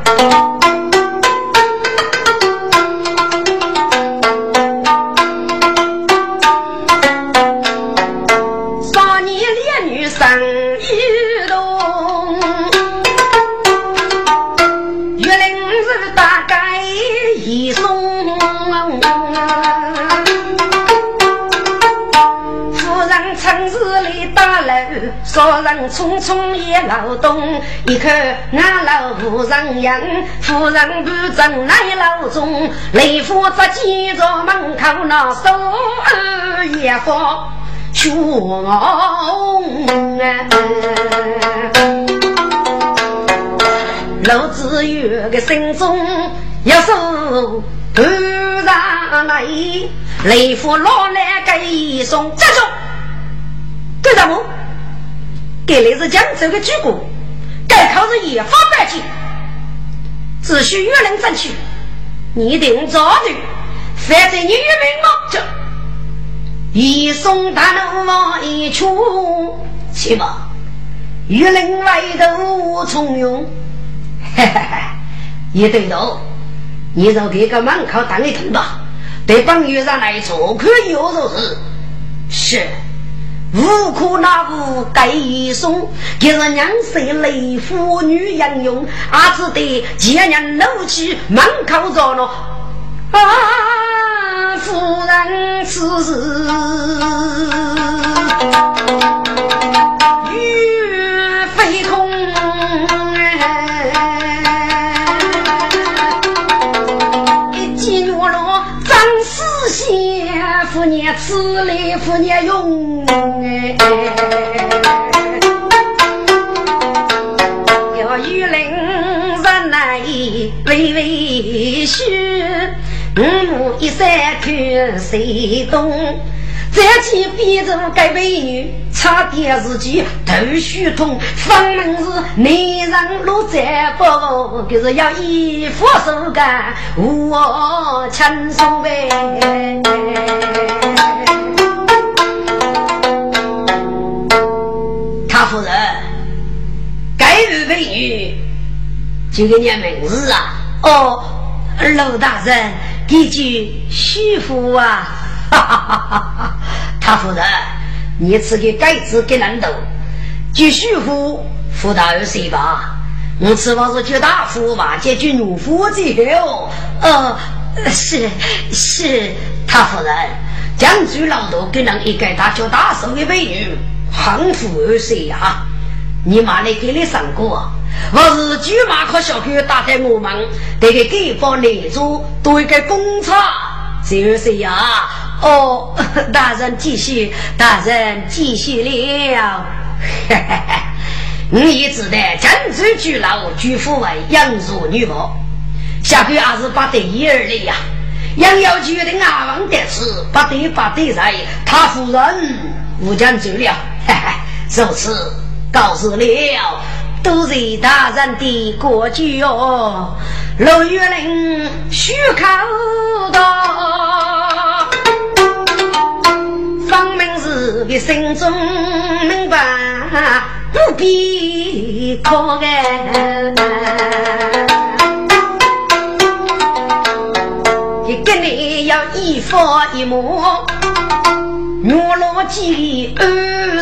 [25.34, 27.42] 少人匆匆也劳动，
[27.88, 28.08] 一口
[28.52, 30.00] 俺老夫人养，
[30.40, 37.52] 夫人不争来老中，雷夫在街着门口那手儿也放
[37.92, 39.58] 凶啊！
[44.26, 45.98] 老子有个心中
[46.62, 47.60] 要手
[47.92, 49.44] 突然来，
[50.26, 52.60] 雷夫老来给一送，站住！
[54.00, 54.40] 干什么。
[55.66, 57.08] 该来是江州的举国，
[57.66, 59.00] 该靠是一方百计，
[60.42, 61.50] 只需有人争取，
[62.34, 63.34] 你定遭罪，
[63.96, 65.08] 反正你有命吗？
[65.30, 65.40] 这
[66.72, 69.58] 一送大路往一处
[69.94, 70.50] 去吧，
[71.28, 73.44] 玉林外头从容，
[74.36, 74.96] 哈哈哈！
[75.54, 76.20] 一对头，
[76.94, 78.80] 你就给个门口等一等吧，
[79.26, 81.56] 对朋友上来做客有肉是
[82.28, 82.68] 是。
[83.54, 85.88] 无可奈何给一送，
[86.18, 87.30] 给人娘谁来
[87.60, 92.24] 妇女英勇，阿只得前娘怒气满口着了。
[93.12, 94.72] 啊，夫
[95.06, 96.44] 人此事。
[110.84, 113.06] 夫娘此来夫娘用。
[117.98, 119.98] 要与人人来
[120.66, 122.02] 微微许，
[123.16, 123.22] 五
[123.80, 124.06] 一三
[124.42, 125.90] 看谁懂？
[126.74, 131.20] 这起变成该美女，差点自己头须痛。
[131.36, 132.04] 方门是
[132.34, 134.04] 内人路再不，
[134.68, 139.08] 可是要一副手干，我轻松呗。
[145.28, 145.72] 他夫人，
[147.16, 148.36] 该位美女，
[149.32, 150.54] 就给念名字啊？
[150.82, 151.22] 哦，
[151.80, 152.72] 陆大人，
[153.08, 155.20] 一句媳妇啊！
[155.50, 156.56] 哈哈哈哈！
[157.00, 157.44] 他夫人，
[158.18, 159.68] 你吃个盖子给难斗，
[160.52, 162.96] 就徐福福大二岁吧。
[163.40, 166.02] 我此话是就大夫吧，解决奴夫之
[166.36, 166.70] 后。
[167.00, 167.36] 呃，
[167.90, 168.28] 是
[168.72, 169.32] 是，
[169.66, 170.14] 他夫人，
[170.78, 173.76] 将军老多给人一个大叫大寿的美女，
[174.12, 175.62] 汉服二岁呀。
[176.26, 177.70] 你妈来给你上过，
[178.12, 180.32] 我是舅妈和小狗打在我们，
[180.80, 183.36] 得给给方内主多一个工厂，
[184.08, 184.72] 就是呀。
[185.42, 185.94] 哦，
[186.32, 189.66] 大人继续，大人继续了。
[191.50, 195.30] 你也知道，江州居老，居父为养如女母，
[196.02, 197.74] 下个月还是不得一儿的呀。
[198.36, 201.34] 杨要觉得阿王得此，不得不得在，
[201.66, 202.22] 他夫人
[203.00, 203.76] 无将走了。
[204.74, 205.32] 如此
[205.70, 206.80] 告辞了，
[207.24, 210.14] 都是大人的过去哦。
[210.58, 212.44] 陆玉林许口
[213.32, 213.40] 道。
[216.88, 218.52] 方明是个心中
[219.26, 219.56] 明白，
[220.72, 223.52] 不必考哎。
[228.06, 230.40] 一个你要一发一目，
[231.82, 233.26] 月落几二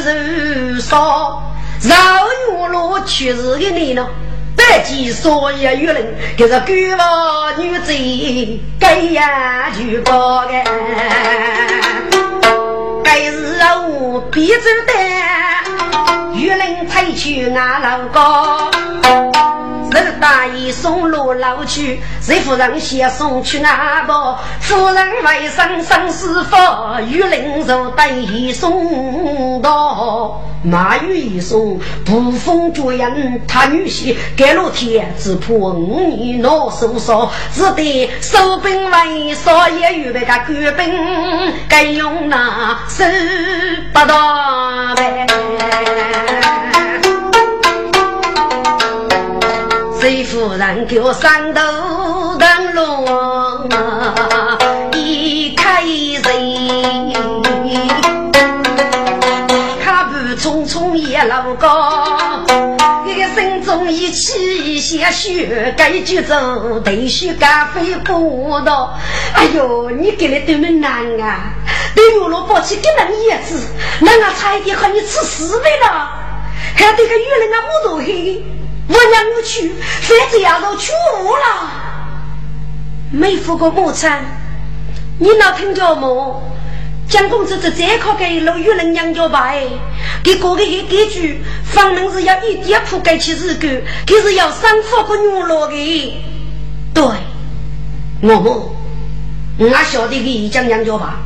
[0.01, 1.43] 十少，
[1.83, 1.95] 绕
[2.57, 4.07] 月落却是个你呢。
[4.55, 6.67] 百计所以玉人，就是狗
[6.99, 10.53] 娃女贼，该呀就报个。
[13.03, 13.59] 该是
[13.89, 14.93] 我鼻子的，
[16.39, 18.71] 玉林退去俺老家，
[19.97, 26.57] 是大爷送路老去，是夫人先送去俺婆，夫人为生生死福，
[27.11, 28.11] 玉林就带
[28.53, 30.43] 送到。
[30.65, 43.03] 马玉一送，不封主人，他女婿盖了天，只怕五年闹受伤，只得收兵为少爷预备个官兵，该用那十
[43.93, 45.27] 八大呗。
[50.03, 51.63] 谁夫人给我三头
[52.37, 53.69] 灯笼，
[54.97, 57.13] 一开人。
[60.41, 62.43] 匆匆也老高，
[63.07, 68.99] 一个心中一气一些血，该就走，头须干飞不到。
[69.35, 70.91] 哎呦，你给的多么难
[71.21, 71.55] 啊！
[71.95, 73.69] 对月落抱起给人叶子，
[74.01, 76.11] 那我差一点和你吃死味了。
[76.75, 78.45] 还得个月亮啊，木头黑，
[78.93, 79.73] 我娘我去，
[80.03, 81.71] 反正要到去无了。
[83.11, 84.23] 没付过木餐，
[85.19, 86.43] 你能听着么？
[87.09, 89.65] 江公子这再靠给老玉人娘家吧哎，
[90.23, 93.69] 给哥哥给给句，方门是要一点铺盖起日狗，
[94.07, 96.23] 可是要三副个女落的。
[96.95, 97.05] 对，
[98.23, 98.75] 我
[99.59, 101.17] 我晓得给讲娘家吧，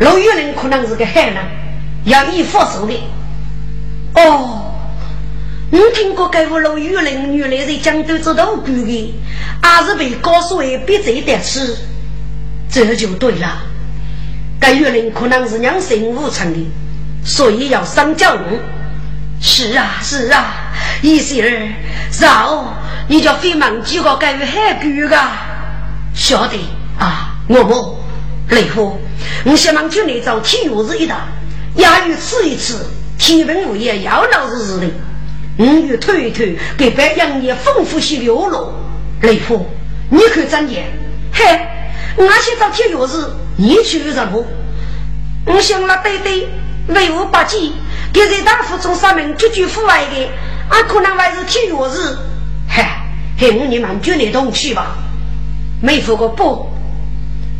[0.00, 1.36] 老玉人可能是个海人，
[2.04, 3.00] 要一副手的。
[4.16, 4.73] 哦，
[5.74, 9.14] 你听过该户老玉人原来在江都做道具的，
[9.60, 11.76] 还是被告诉为别贼得吃，
[12.70, 13.60] 这就对了。
[14.60, 16.64] 该月龄可能是两生无成的，
[17.24, 18.38] 所以要上教育。
[19.40, 20.72] 是啊，是啊，
[21.02, 21.72] 意思儿，
[22.08, 22.72] 早
[23.08, 25.20] 你就非忙几个该月海狗个，
[26.14, 26.56] 晓得
[27.00, 27.34] 啊？
[27.48, 27.98] 我不
[28.54, 29.00] 雷虎，
[29.44, 31.26] 我希望军内找体育日一打，
[31.78, 32.74] 亚于吃一吃，
[33.18, 34.86] 天文物业要老日日的。
[35.56, 38.72] 我与推一推，给白杨业丰富些流露。
[39.22, 39.66] 雷虎，
[40.10, 40.74] 你可怎的？
[41.32, 41.44] 嘿，
[42.16, 43.24] 我先找体育日。
[43.56, 44.44] 你去什么？
[45.46, 46.48] 我想了对对，
[46.88, 47.70] 为我八戒，
[48.12, 50.28] 给在大府中上门，句句父爱的，
[50.70, 52.16] 俺可能还是体育日。
[52.68, 53.06] 嗨，
[53.38, 54.96] 嘿，我你们就来同去吧。
[55.80, 56.68] 没说过不？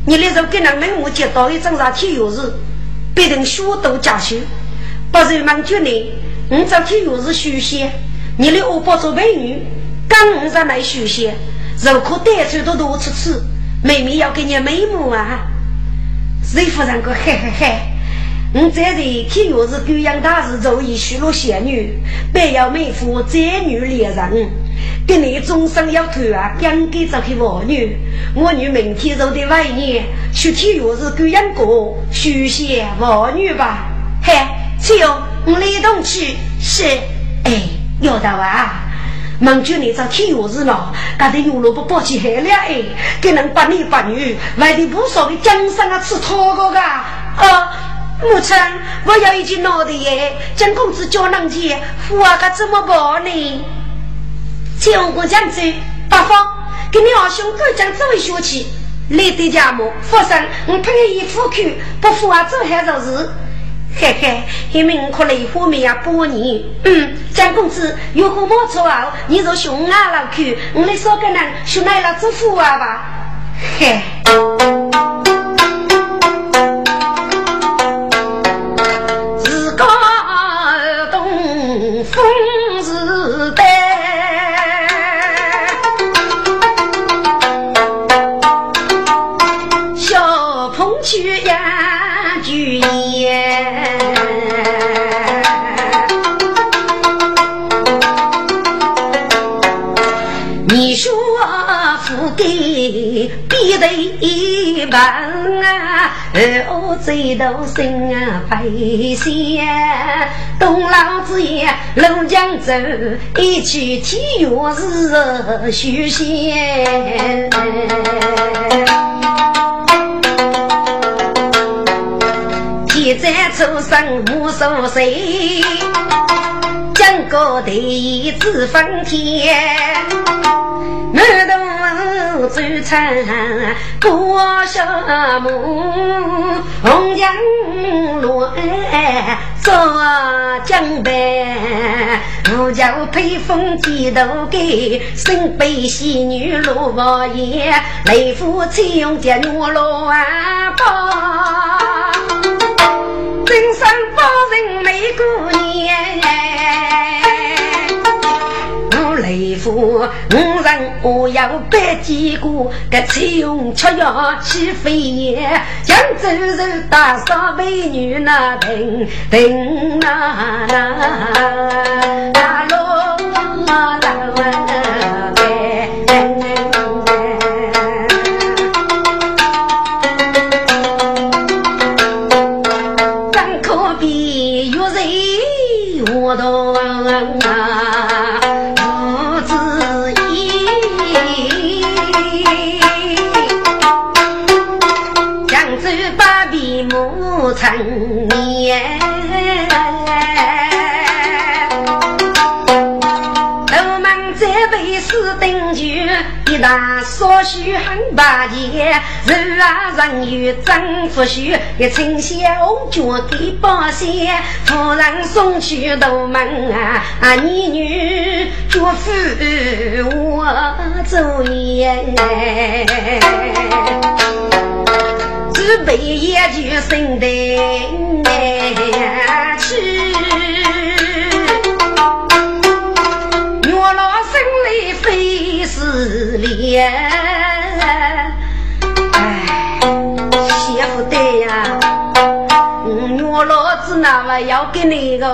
[0.07, 2.53] 你那时候跟人门我接到一张啥体育日，
[3.15, 4.37] 别人学都加修，
[5.13, 6.13] 不是满就你，
[6.51, 7.91] 你昨天又是修仙，
[8.37, 9.63] 你来我包做美女，
[10.07, 11.35] 刚你上来修仙，
[11.83, 13.41] 肉可带出来都我出吃，
[13.83, 15.41] 妹妹要给你美目啊！
[16.43, 17.67] 师傅人个嘿嘿嘿，
[18.53, 21.99] 我这里天又是高阳大师，早已修了仙女，
[22.31, 24.51] 不要妹夫，再女恋人，
[25.07, 26.55] 给你终生要脱啊！
[26.61, 27.97] 刚给这个王女，
[28.35, 31.65] 我女明天就的晚宴，去天又是高阳哥
[32.13, 33.89] 修仙王女吧？
[34.23, 34.35] 嘿，
[34.79, 35.23] 去哟！
[35.47, 36.85] 我立动去是，
[37.45, 37.63] 哎，
[38.01, 38.81] 有的啊。
[39.41, 42.83] 忙就你找体育日了，搞得牛萝卜包起海了哎，
[43.21, 46.81] 给人把你把女，外地不少的江山啊吃土个噶。
[46.81, 47.73] 啊，
[48.23, 48.57] 母亲，
[49.05, 51.77] 我要一句脑袋耶，江公子叫人去，
[52.11, 53.65] 我可怎么办呢？
[54.81, 55.61] 叫我讲子，
[56.09, 56.47] 八方，
[56.91, 58.69] 给你二兄哥讲这位学气，
[59.11, 63.31] 来的家母，佛生，我陪你一副去，不服啊，走还做事。
[63.97, 64.43] 嘿嘿，
[64.73, 66.63] 你们可来花面啊，半年。
[66.85, 69.13] 嗯，江公子有何莫错啊？
[69.29, 73.07] 你若熊啊老去，我来说个人熊来了祝福啊吧。
[73.79, 74.01] 嘿。
[104.21, 106.13] 一半啊，
[106.69, 109.67] 我最多心啊悲先，
[110.59, 112.73] 东老子爷龙江走，
[113.37, 117.51] 一去体育日休闲。
[122.89, 125.63] 天在初生无所谁，
[126.95, 129.55] 江高第一子分天，
[131.13, 131.25] 满
[132.49, 132.55] 东。
[132.55, 133.17] 走餐
[134.01, 134.85] 过小
[135.41, 135.49] 木，
[136.83, 137.33] 红江
[138.21, 138.47] 路
[139.63, 139.73] 做
[140.65, 141.57] 江边，
[142.59, 147.73] 我叫配风几头给，身背喜女罗王爷，
[148.07, 150.23] 雷夫妻用家女罗万
[150.77, 150.85] 宝，
[153.47, 155.65] 真生包人美姑娘。
[159.85, 162.49] 雷夫，五人我要百几个，
[162.91, 170.95] 个彩虹吃药起飞燕，扬州人大少美女那等等那那
[197.77, 199.01] 年，
[203.73, 206.09] 我们这辈是登局，
[206.51, 208.95] 一大所需很巴结，
[209.27, 212.37] 人啊人有征服需，一称小
[212.91, 219.11] 脚给保险，夫人送去都门啊，你女祝福
[220.37, 220.47] 我
[221.07, 222.15] 走言。
[225.67, 227.27] 只备一句生的
[229.59, 229.75] 去，
[233.63, 234.35] 月老生
[234.69, 236.93] 里非是脸。
[239.15, 239.81] 哎，
[240.51, 241.81] 媳妇的呀，
[243.17, 245.27] 月老子那么要给你个，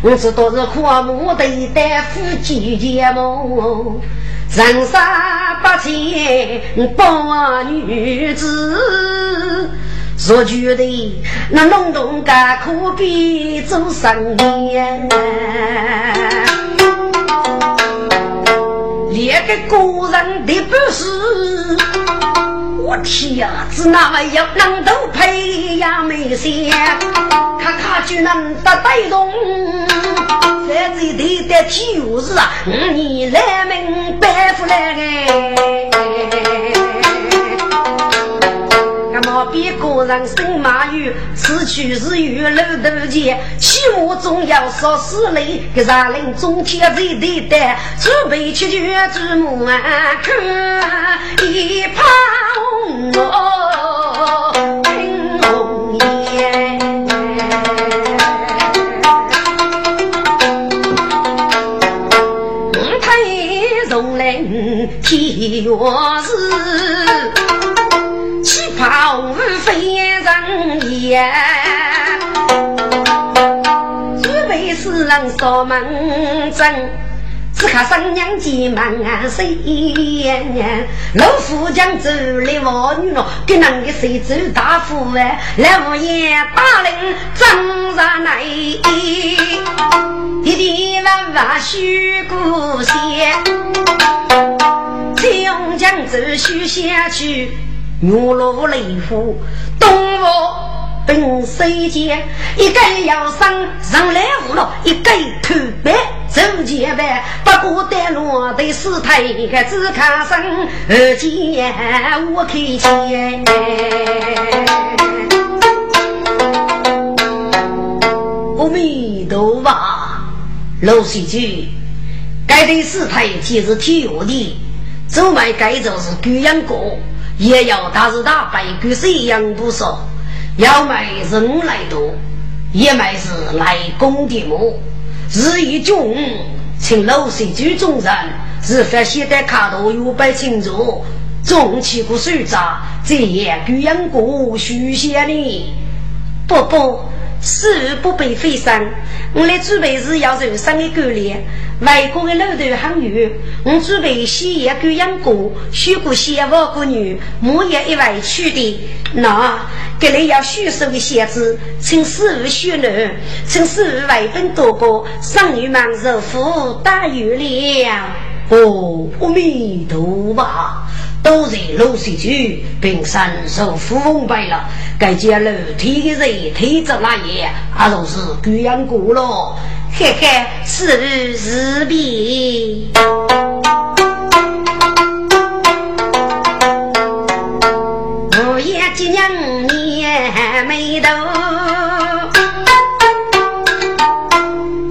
[0.00, 1.44] 我知道是花木的
[2.12, 4.00] 夫姐姐么。
[4.56, 4.98] 人生
[5.62, 5.92] 八千
[6.96, 9.70] 八女子，
[10.26, 14.78] 若觉得那隆咚干可比做生意，
[19.12, 19.76] 连个个
[20.10, 21.04] 人的本事，
[22.82, 26.70] 我天呀，只那么样能都培养美些，
[27.60, 29.30] 看看就能得带动。
[30.68, 32.50] 在这里的体育日啊，
[32.92, 35.54] 你来明白不来哎？
[39.12, 45.62] 那么别个人生马玉，此去是玉楼头前，起码总要少四类。
[45.72, 47.56] 给啥人中天在对的，
[48.00, 49.80] 准备去绝祖母啊，
[50.20, 50.34] 看
[51.48, 52.04] 一旁
[53.14, 53.85] 我
[65.06, 65.70] 天月日，
[68.42, 71.32] 起跑无非人也。
[74.20, 76.90] 准备是人扫门阵，
[77.54, 78.84] 只看三娘急忙
[79.30, 79.56] 谁
[81.14, 88.80] 老夫将走来我女咯，给那个谁走大夫哎，来我爷大人张上来，弟
[90.42, 93.36] 弟娃娃许姑仙，
[95.32, 97.50] 将将走许下去，
[98.00, 99.38] 月落雷虎
[99.78, 99.88] 东
[100.22, 100.26] 吴。
[101.06, 103.48] 本世间，一个要上
[103.80, 105.10] 上来无了，一个
[105.40, 105.54] 头
[105.84, 105.94] 白
[106.28, 110.42] 走前白，不过带路的是太个只看上
[110.88, 111.72] 二姐
[112.34, 113.44] 我看见。
[118.58, 119.70] 阿弥陀佛，
[120.82, 121.68] 老水句，
[122.48, 124.56] 该对是太既是体育的，
[125.08, 126.96] 走卖该就是狗养过，
[127.38, 130.06] 也要他是大白狗谁养不少。
[130.58, 132.14] 要买人来多，
[132.72, 134.74] 也买是来攻的么？
[135.30, 136.16] 日一中，
[136.78, 138.12] 请老师居中人，
[138.62, 141.04] 是发现的卡头有百清楚，
[141.44, 145.74] 中起个水闸，这也居养过许仙呢。
[146.48, 147.00] 不不。
[147.40, 148.84] 事不被飞上，
[149.34, 151.44] 我来准备是要受伤的狗脸。
[151.80, 153.30] 外国的老头很远，
[153.62, 158.80] 我准备先一狗养过，选过先娃个女，莫也一外去的。
[159.12, 159.60] 那
[160.00, 163.10] 这里要许收的鞋子，请师傅选了，
[163.46, 168.10] 请师傅外本多个，上女忙肉夫打月亮。
[168.50, 170.46] 哦，阿弥陀佛。
[171.22, 174.68] 都在露水区，并身受富翁败了。
[174.96, 179.56] 该家楼梯的人推着那也，还都是狗养过了。
[179.92, 182.92] 嘿嘿，是是比。
[188.38, 191.10] 我也今年年没到，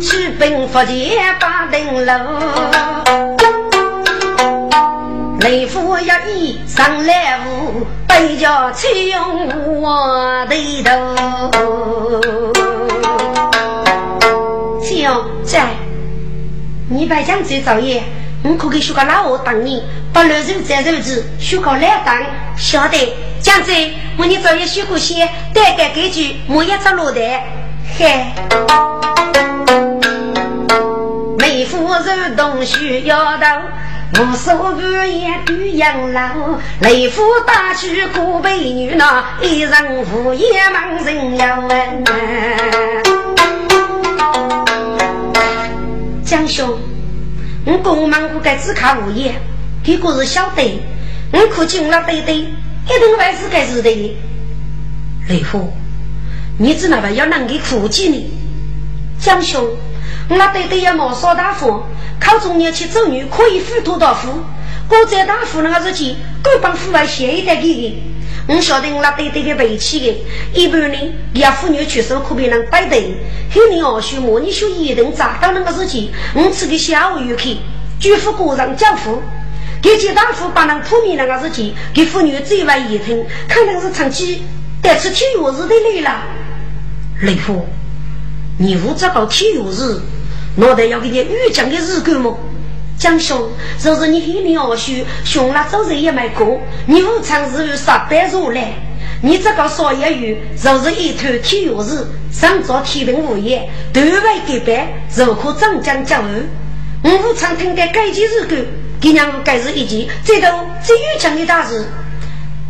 [0.01, 3.05] 去奔福建八登楼。
[5.56, 6.03] 雷夫一
[6.34, 10.91] 意上来屋，背着七用我的头。
[14.82, 15.70] 七用在，
[16.89, 18.03] 你白将这造业，
[18.43, 19.82] 我可给学个老二当你，
[20.12, 22.22] 把肉肉再肉子，学个来当。
[22.58, 23.72] 晓得，将子，
[24.18, 27.45] 我你早也学过些，大概根据我一只落袋。
[27.97, 28.26] 嘿，
[31.38, 33.62] 妹夫肉东需要到。
[34.14, 39.72] 无数日夜对养老，雷夫大去苦悲女呐，一人
[40.06, 42.03] 无也忙人要问。
[46.24, 46.78] 江兄，
[47.66, 49.34] 我公忙不该只看无言，
[49.84, 50.80] 这个是晓得。
[51.34, 53.89] 我可进了对对，一定还是该是的。
[55.28, 55.74] 雷夫，
[56.60, 58.24] 你只那么要能给苦记呢？
[59.20, 59.68] 江兄。
[60.30, 61.84] 我那对对也毛少大夫，
[62.20, 64.30] 考中年去走女可以辅托大夫。
[64.90, 68.04] 我在大夫那个日期，各帮父外写一点给你。
[68.48, 70.24] 我晓得我那对对的背气的，
[70.54, 72.96] 一般人也妇女去手可别人摆的。
[73.54, 77.58] 后年二学模拟学一等找到那个日期，我吃个下午游客，
[78.00, 79.22] 举夫过上交付。
[79.82, 84.44] 给接大夫把人铺面那个日期，给妇女最外一听，可能是长期
[84.82, 86.22] 带吃体育日的来了。
[87.22, 87.68] 雷夫，
[88.60, 90.00] 你负责搞体育日？
[90.58, 92.38] 脑袋要给你预讲的日干么？
[92.97, 93.49] 江兄，
[93.84, 94.93] 若是你黑脸二叔，
[95.26, 96.58] 熊了早日也没过。
[96.88, 98.72] 你无常日有上班入来，
[99.22, 106.30] 你这个少爷有，就是一头体育日，上早体能物业，对外给班，如何长江江湖。
[107.03, 108.66] 我无常听的该件日干，
[109.01, 110.49] 给娘该是一件最多
[110.82, 111.86] 最预讲的大事。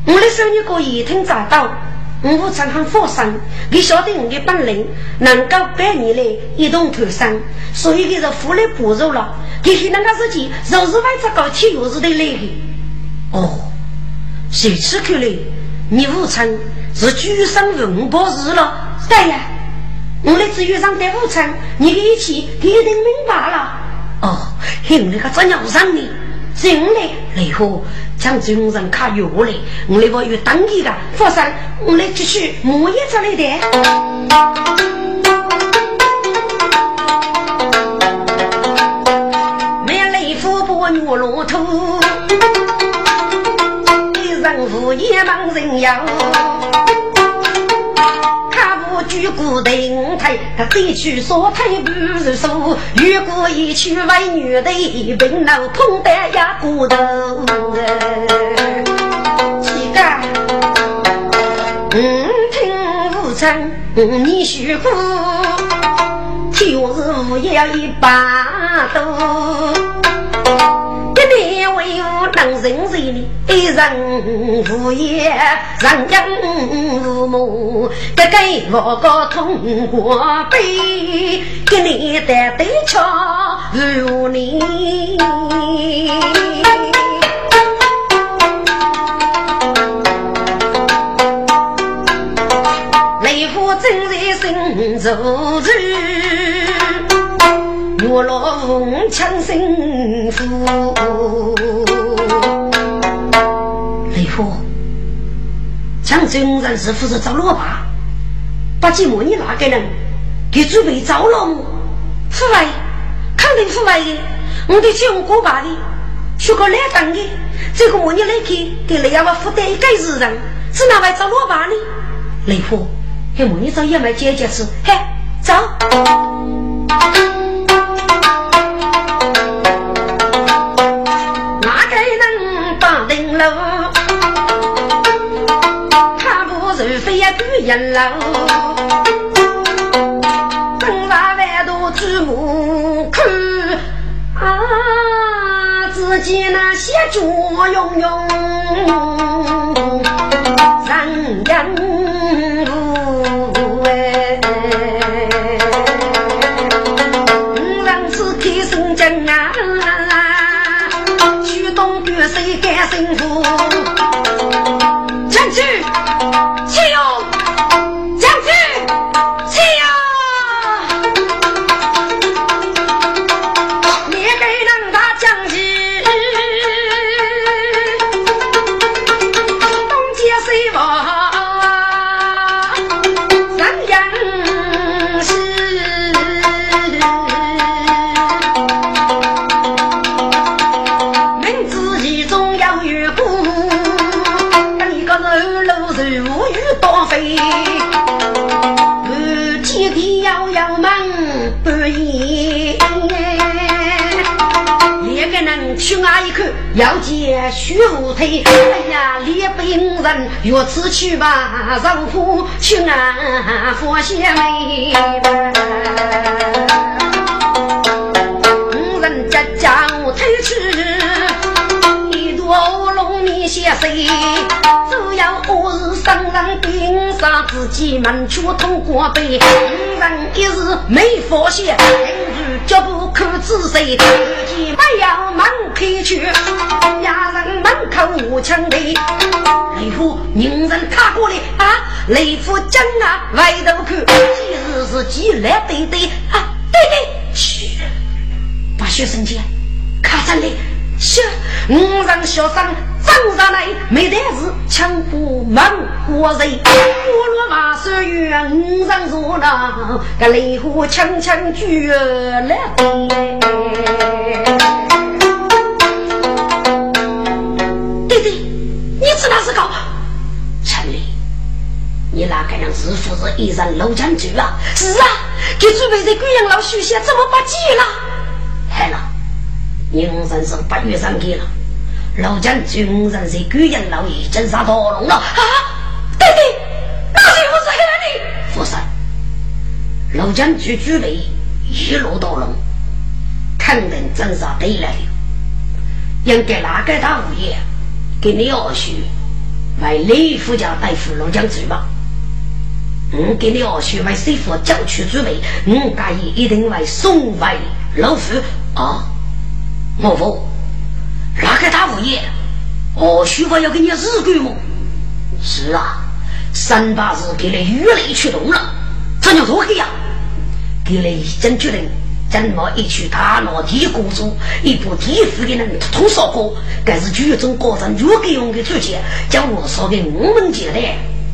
[0.07, 1.69] 我的手女可以听早到。
[2.33, 3.23] 我常很放心，
[3.69, 4.87] 你晓得我的本领，
[5.19, 6.23] 能够百年来
[6.57, 7.39] 一同投生，
[7.71, 9.35] 所以给是福利补助了。
[9.61, 12.63] 给是那个事情，就是为这搞体育日的来的。
[13.31, 13.59] 哦，
[14.49, 15.27] 如此看来，
[15.89, 16.47] 你武昌
[16.95, 18.97] 是举生文博士了。
[19.07, 19.41] 对呀，
[20.23, 21.47] 我来自于上在武昌，
[21.77, 23.77] 你给一起一定明白了。
[24.21, 24.47] 哦，
[24.89, 26.09] 我那个真要上你。
[26.55, 27.83] 进来，雷虎
[28.17, 29.53] 将军人卡药来，
[29.87, 31.53] 我来我有当地的，佛山，
[31.85, 33.43] 我来继续磨一出来的。
[39.85, 41.99] 没雷虎不女骆驼，
[44.23, 46.05] 一人无也忙人要。
[49.07, 54.71] 举骨顶台，他这去说台不是说，如果一去为女的，
[55.17, 56.97] 病老碰得呀骨头。
[59.61, 60.17] 乞丐，
[61.91, 62.73] 嗯，听
[63.23, 64.89] 无声，你虚呼，
[66.51, 69.73] 确实无要一把多。
[71.27, 73.79] 你为我当人才呢，一人
[74.69, 75.33] 无业，
[75.79, 76.23] 人家
[77.03, 78.37] 父母个个
[78.71, 80.19] 我个通过
[80.51, 80.57] 背，
[81.65, 83.01] 给你的对桥
[83.73, 85.17] 如你。
[93.21, 94.43] 雷府正在心
[94.99, 95.65] 如日，
[98.07, 100.43] 我落红枪心腹。
[104.15, 104.51] 雷府，
[106.03, 107.85] 将军人是负责找罗拔，
[108.79, 109.83] 把寂寞你那个人
[110.51, 111.65] 给准备招了么？
[112.29, 112.65] 腐败，
[113.37, 114.05] 肯定腐败的。
[114.67, 115.67] 我得去用过把的，
[116.37, 117.19] 去个来当的，
[117.73, 120.37] 这个么你来给给雷亚娃负担一个日人，
[120.71, 121.73] 只拿来找罗拔呢？
[122.47, 122.87] 雷府。
[123.37, 124.93] 还莫你找爷们姐姐吃，嘿，
[125.41, 125.53] 走。
[137.65, 137.99] 人喽？
[140.79, 143.25] 灯上万多举目看，
[144.35, 148.27] 啊，自己那些脚用用，
[150.85, 151.75] 人人。
[162.27, 163.43] 谁敢幸福？
[165.29, 165.63] 将军，
[206.75, 208.43] 要见徐福推。
[208.43, 208.51] 哎
[208.91, 214.93] 呀，李本人若此去吧，丈夫去安佛贤妹。
[218.73, 220.53] 五人家家我推去，
[222.19, 224.05] 一朵龙面血水，
[224.89, 234.05] 只要我是上人顶上自己门出通过背，五人一日没发现，平日脚步可仔细，自
[234.53, 234.74] 己不
[235.05, 235.45] 要门
[235.75, 236.27] 开去，
[237.03, 244.03] 压人门口无枪的，雷夫人人踏过来啊，雷夫将啊外头看，
[244.35, 247.77] 今日是几来对对啊，对对，去。
[248.79, 249.39] 把学生姐
[250.01, 250.47] 卡上来，
[250.99, 251.21] 是
[251.69, 252.65] 五让学生
[253.15, 255.63] 站上来，没得事，枪不忙
[256.05, 262.45] 活人，我罗马手远，五让坐了，个雷火枪枪举了。
[268.09, 268.29] 弟弟，
[268.99, 269.69] 你知道是搞？
[270.65, 271.03] 陈丽，
[272.11, 274.55] 你那个人是不是一人楼将军啊？
[274.75, 275.07] 是啊，
[275.57, 277.83] 给准备在贵阳老许下，怎么不急了？
[278.69, 278.99] 害了，
[279.93, 281.45] 你五人是八月上去了，
[282.17, 285.23] 老将军五人在贵阳老爷真杀到龙了啊！
[286.17, 286.55] 对对，
[287.13, 288.57] 那是不是害了你？
[288.57, 288.71] 不是，
[290.17, 291.19] 老将军准备
[291.69, 292.53] 一路到龙，
[293.59, 294.97] 肯定真杀对来了。
[296.23, 297.57] 应该哪个大物业
[298.21, 298.91] 给你二叔
[299.81, 301.85] 为李夫家大夫老将军吧？
[303.11, 307.57] 我给你二叔为师傅教去准备，我介意一定为送回
[307.97, 308.41] 老夫
[308.73, 309.03] 啊！
[309.97, 310.49] 我否，
[311.41, 312.21] 哪个大物业？
[312.95, 314.55] 二叔我要给你日干么？
[315.43, 315.97] 是啊，
[316.53, 318.73] 三八日给你雨雷驱动了，
[319.21, 319.85] 这叫如何呀？
[320.85, 321.89] 给你已经决定。
[322.27, 330.79] 怎么一曲大闹地谷中，一部地府的人通烧过，该是剧中高人如给用的主角，将我烧给我们接的，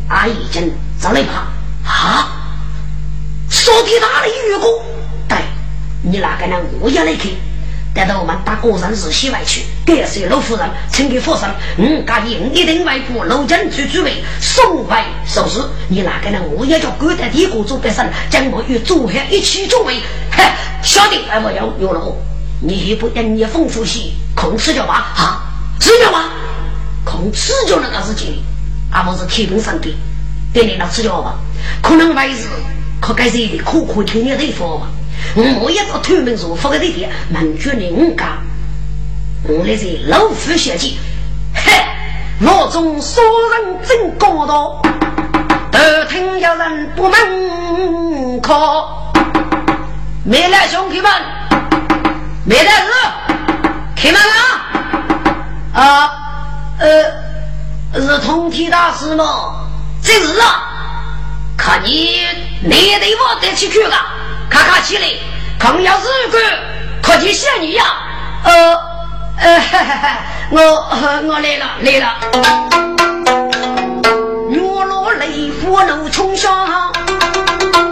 [0.09, 1.47] 俺已经找了吧？
[1.85, 2.29] 啊，
[3.49, 4.83] 烧地大的雨果，
[5.27, 5.37] 对，
[6.03, 7.27] 你那个人我也来看。
[7.93, 15.59] 待到我们大高山日西外去，感谢老夫人，请给佛神，嗯，答应一定为父老将军主位送回首饰。
[15.89, 19.95] 你那个人我也叫古代帝国做百姓，将我与祖先一起作为。
[20.31, 20.43] 嘿，
[20.81, 22.15] 小弟，哎，我要有了，
[22.61, 25.11] 你不因你丰富些，空吃就吧？
[25.17, 25.43] 啊，
[25.79, 26.29] 吃就吧，
[27.03, 28.41] 空吃就那个事情，
[28.89, 29.97] 而不是提供上帝，
[30.53, 31.35] 给你那吃就吧？
[31.81, 32.47] 可能为是
[33.01, 34.87] 可该是的苦苦听你的说吧。
[35.61, 38.37] 我一到推门入府的地点，门绝人家，
[39.43, 40.93] 我来是老夫小姐，
[41.53, 41.71] 嘿，
[42.41, 44.81] 老中说人真高道，
[45.71, 48.53] 都听有人不门口，
[50.23, 51.11] 没来兄弟们，
[52.45, 52.89] 没来人，
[53.95, 55.81] 开门了！
[55.81, 56.11] 啊，
[56.79, 59.67] 呃，是通天大师吗？
[60.03, 60.67] 这是啊。
[61.57, 62.17] 看你
[62.63, 64.15] 哪得我得去去啊！
[64.51, 65.07] 看看起来，
[65.57, 66.37] 康要是个
[67.01, 67.83] 可去仙女呀！
[68.43, 68.51] 呃
[69.39, 69.61] 呃，
[70.51, 70.61] 我
[71.27, 72.13] 我来了来了。
[74.49, 76.91] 月落雷火怒冲上，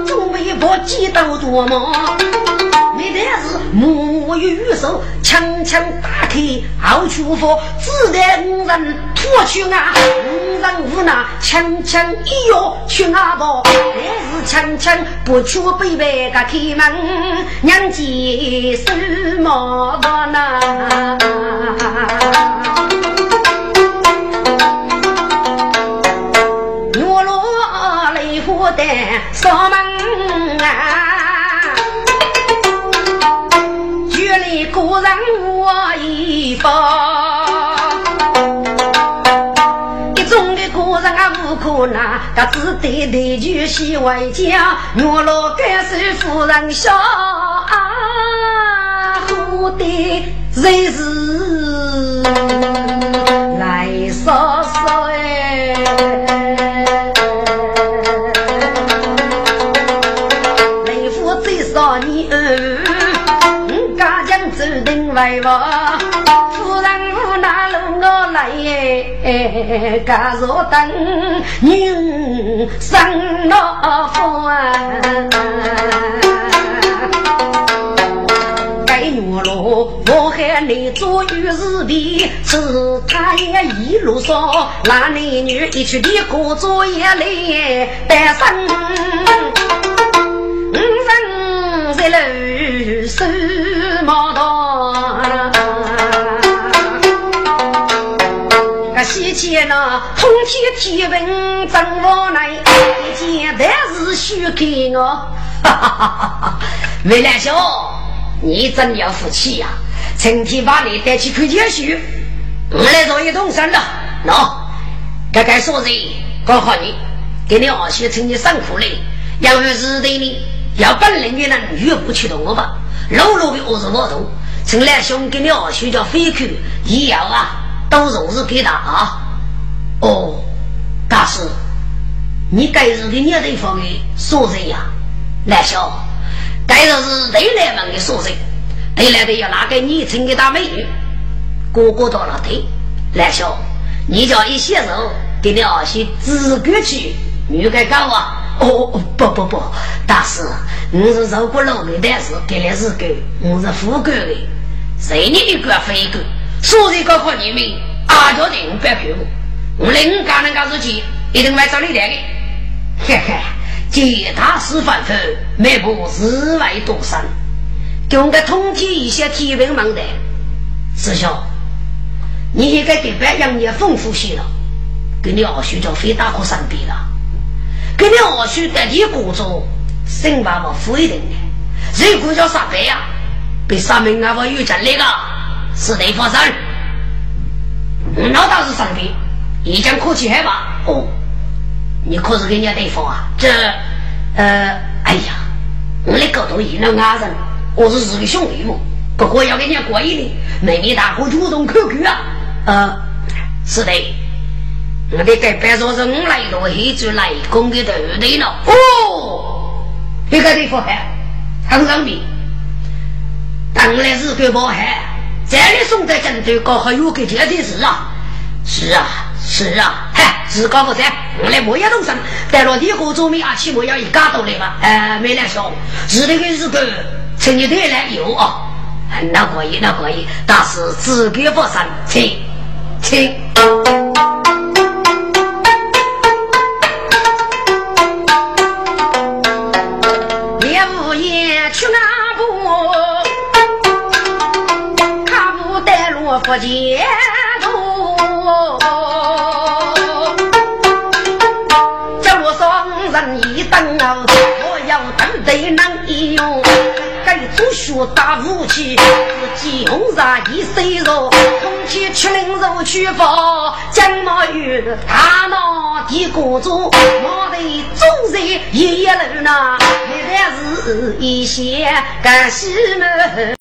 [0.05, 2.17] 准备把几刀夺嘛。
[2.97, 6.39] 没得是木鱼手，枪枪打开
[6.81, 9.93] 好出发，只得五人拖去啊，
[10.25, 13.61] 五人无奈，轻轻一摇去阿婆？
[13.63, 16.81] 还是枪枪不去背背个开门，
[17.61, 21.19] 娘姐是毛的呢？
[26.95, 28.83] 月落雷火的
[29.31, 29.77] 锁门
[30.57, 31.08] 啊！
[36.59, 36.69] 一包，
[40.17, 46.99] 一中的果然啊无可拿，他只得对句戏外家，我老干是夫人笑，好
[49.77, 50.25] 的
[50.57, 52.23] 日子
[53.57, 55.73] 来说说哎，
[60.85, 62.29] 雷夫最少你
[64.83, 65.49] 等为我，
[70.05, 70.79] 家若等
[71.61, 74.53] 女生老夫啊，
[78.87, 82.57] 该月落我喊你做玉石皮，是
[83.07, 88.67] 他也一路说，那男女一起的过作业来单身，
[90.73, 92.17] 五人在楼
[93.07, 93.25] 守
[94.03, 95.58] 茅堂。
[99.09, 105.03] 西天那通天天文真无奈，一件大事许给我。
[105.63, 106.59] 哈哈哈哈哈！
[107.05, 107.51] 魏兰兄，
[108.43, 109.67] 你真要福气呀！
[110.15, 111.81] 今天把你带去看天书，
[112.69, 113.79] 我来做一动身了。
[114.27, 114.53] 喏，
[115.33, 115.91] 该该说人
[116.45, 116.93] 告诉你，
[117.47, 118.99] 给你二叔趁你辛苦嘞，
[119.39, 120.39] 要是对你
[120.77, 122.75] 要本领的人，越不去动我吧。
[123.09, 124.23] 老老的我是我懂，
[124.67, 127.65] 陈兰兄给你二叔叫飞去，以后啊。
[127.89, 129.21] 都容是给他啊！
[130.01, 130.35] 哦，
[131.09, 131.41] 大师，
[132.51, 133.83] 你该是给你对方的
[134.15, 134.85] 所人呀，
[135.45, 135.77] 来兄，
[136.67, 138.31] 该是是对来门的所人，
[138.95, 140.85] 对来的要拿给你请给大美女，
[141.73, 142.63] 哥哥到了对，
[143.13, 143.45] 来兄，
[144.07, 144.87] 你叫一些人
[145.41, 147.15] 给你二些资格去，
[147.49, 148.35] 女该干啊？
[148.59, 149.61] 哦，不不不，
[150.05, 150.43] 大师，
[150.91, 154.35] 我是受过老的，但是给来是给，我是富贵的，
[154.99, 156.19] 谁你一个非一个。
[156.61, 157.63] 所以告诉你们，
[158.07, 159.03] 阿家人不要看
[159.77, 161.01] 我，我另干那个事情
[161.31, 162.15] 一定会找你来的。
[163.07, 163.33] 嘿嘿，
[163.89, 165.13] 见大师反复，
[165.57, 167.17] 迈步日外多深，
[168.09, 170.01] 给我们通天一些天文门的
[170.97, 171.29] 师兄，
[172.53, 174.45] 你应该给别人也丰富些了，
[175.23, 177.07] 给你二叔就非大过三比了，
[177.97, 179.65] 给你二叔在你工作，
[180.05, 182.99] 生娃娃不一定的，如果叫啥白呀，
[183.65, 185.28] 被上面阿婆有权利个。
[185.79, 186.37] 是得发生，
[188.13, 189.07] 那倒是上边，
[189.63, 190.81] 一讲客气还吧？
[190.85, 191.07] 哦，
[192.03, 193.29] 你可是人家对方啊？
[193.37, 193.47] 这，
[194.35, 195.35] 呃，哎呀，
[196.03, 197.33] 我的狗头一那外人，
[197.75, 198.75] 我是日个兄弟嘛。
[199.17, 202.21] 不过要给人家过一年，妹妹大哥主动 QQ 啊。
[202.65, 203.01] 呃，
[203.65, 203.91] 是的，
[205.11, 208.53] 我得给别说是我来多黑猪来攻的对不对了？
[208.65, 209.85] 哦，
[210.29, 211.07] 别个地方还
[211.69, 212.19] 很上边，
[213.73, 215.05] 当然是给包海。
[215.49, 218.11] 这里送在针对刚好有个这件事啊，
[218.63, 219.07] 是啊
[219.43, 221.11] 是啊，嗨，自高不在，
[221.43, 222.15] 我来莫要动身，
[222.51, 224.77] 带了你哥做面啊，起莫要一家都来吧？
[224.81, 225.73] 哎，没来兄，
[226.07, 226.93] 是那个日子，
[227.39, 228.61] 请你带来有啊，
[229.33, 232.39] 那可以那可以，但是自给不生，请
[233.01, 233.33] 请。
[246.49, 247.05] 不见
[247.61, 248.17] 路，
[252.23, 254.25] 叫我双人一等哦，
[254.63, 256.63] 我要等得难用。
[257.23, 258.95] 该做学打武器，
[259.53, 261.29] 自己红纱一身肉，
[261.61, 266.89] 空气吃灵肉去佛，将马玉大闹地锅中，
[267.21, 267.57] 马头
[267.95, 268.41] 中人
[268.71, 270.49] 一一路那，一旦
[270.83, 271.93] 是一些
[272.23, 273.55] 干西门。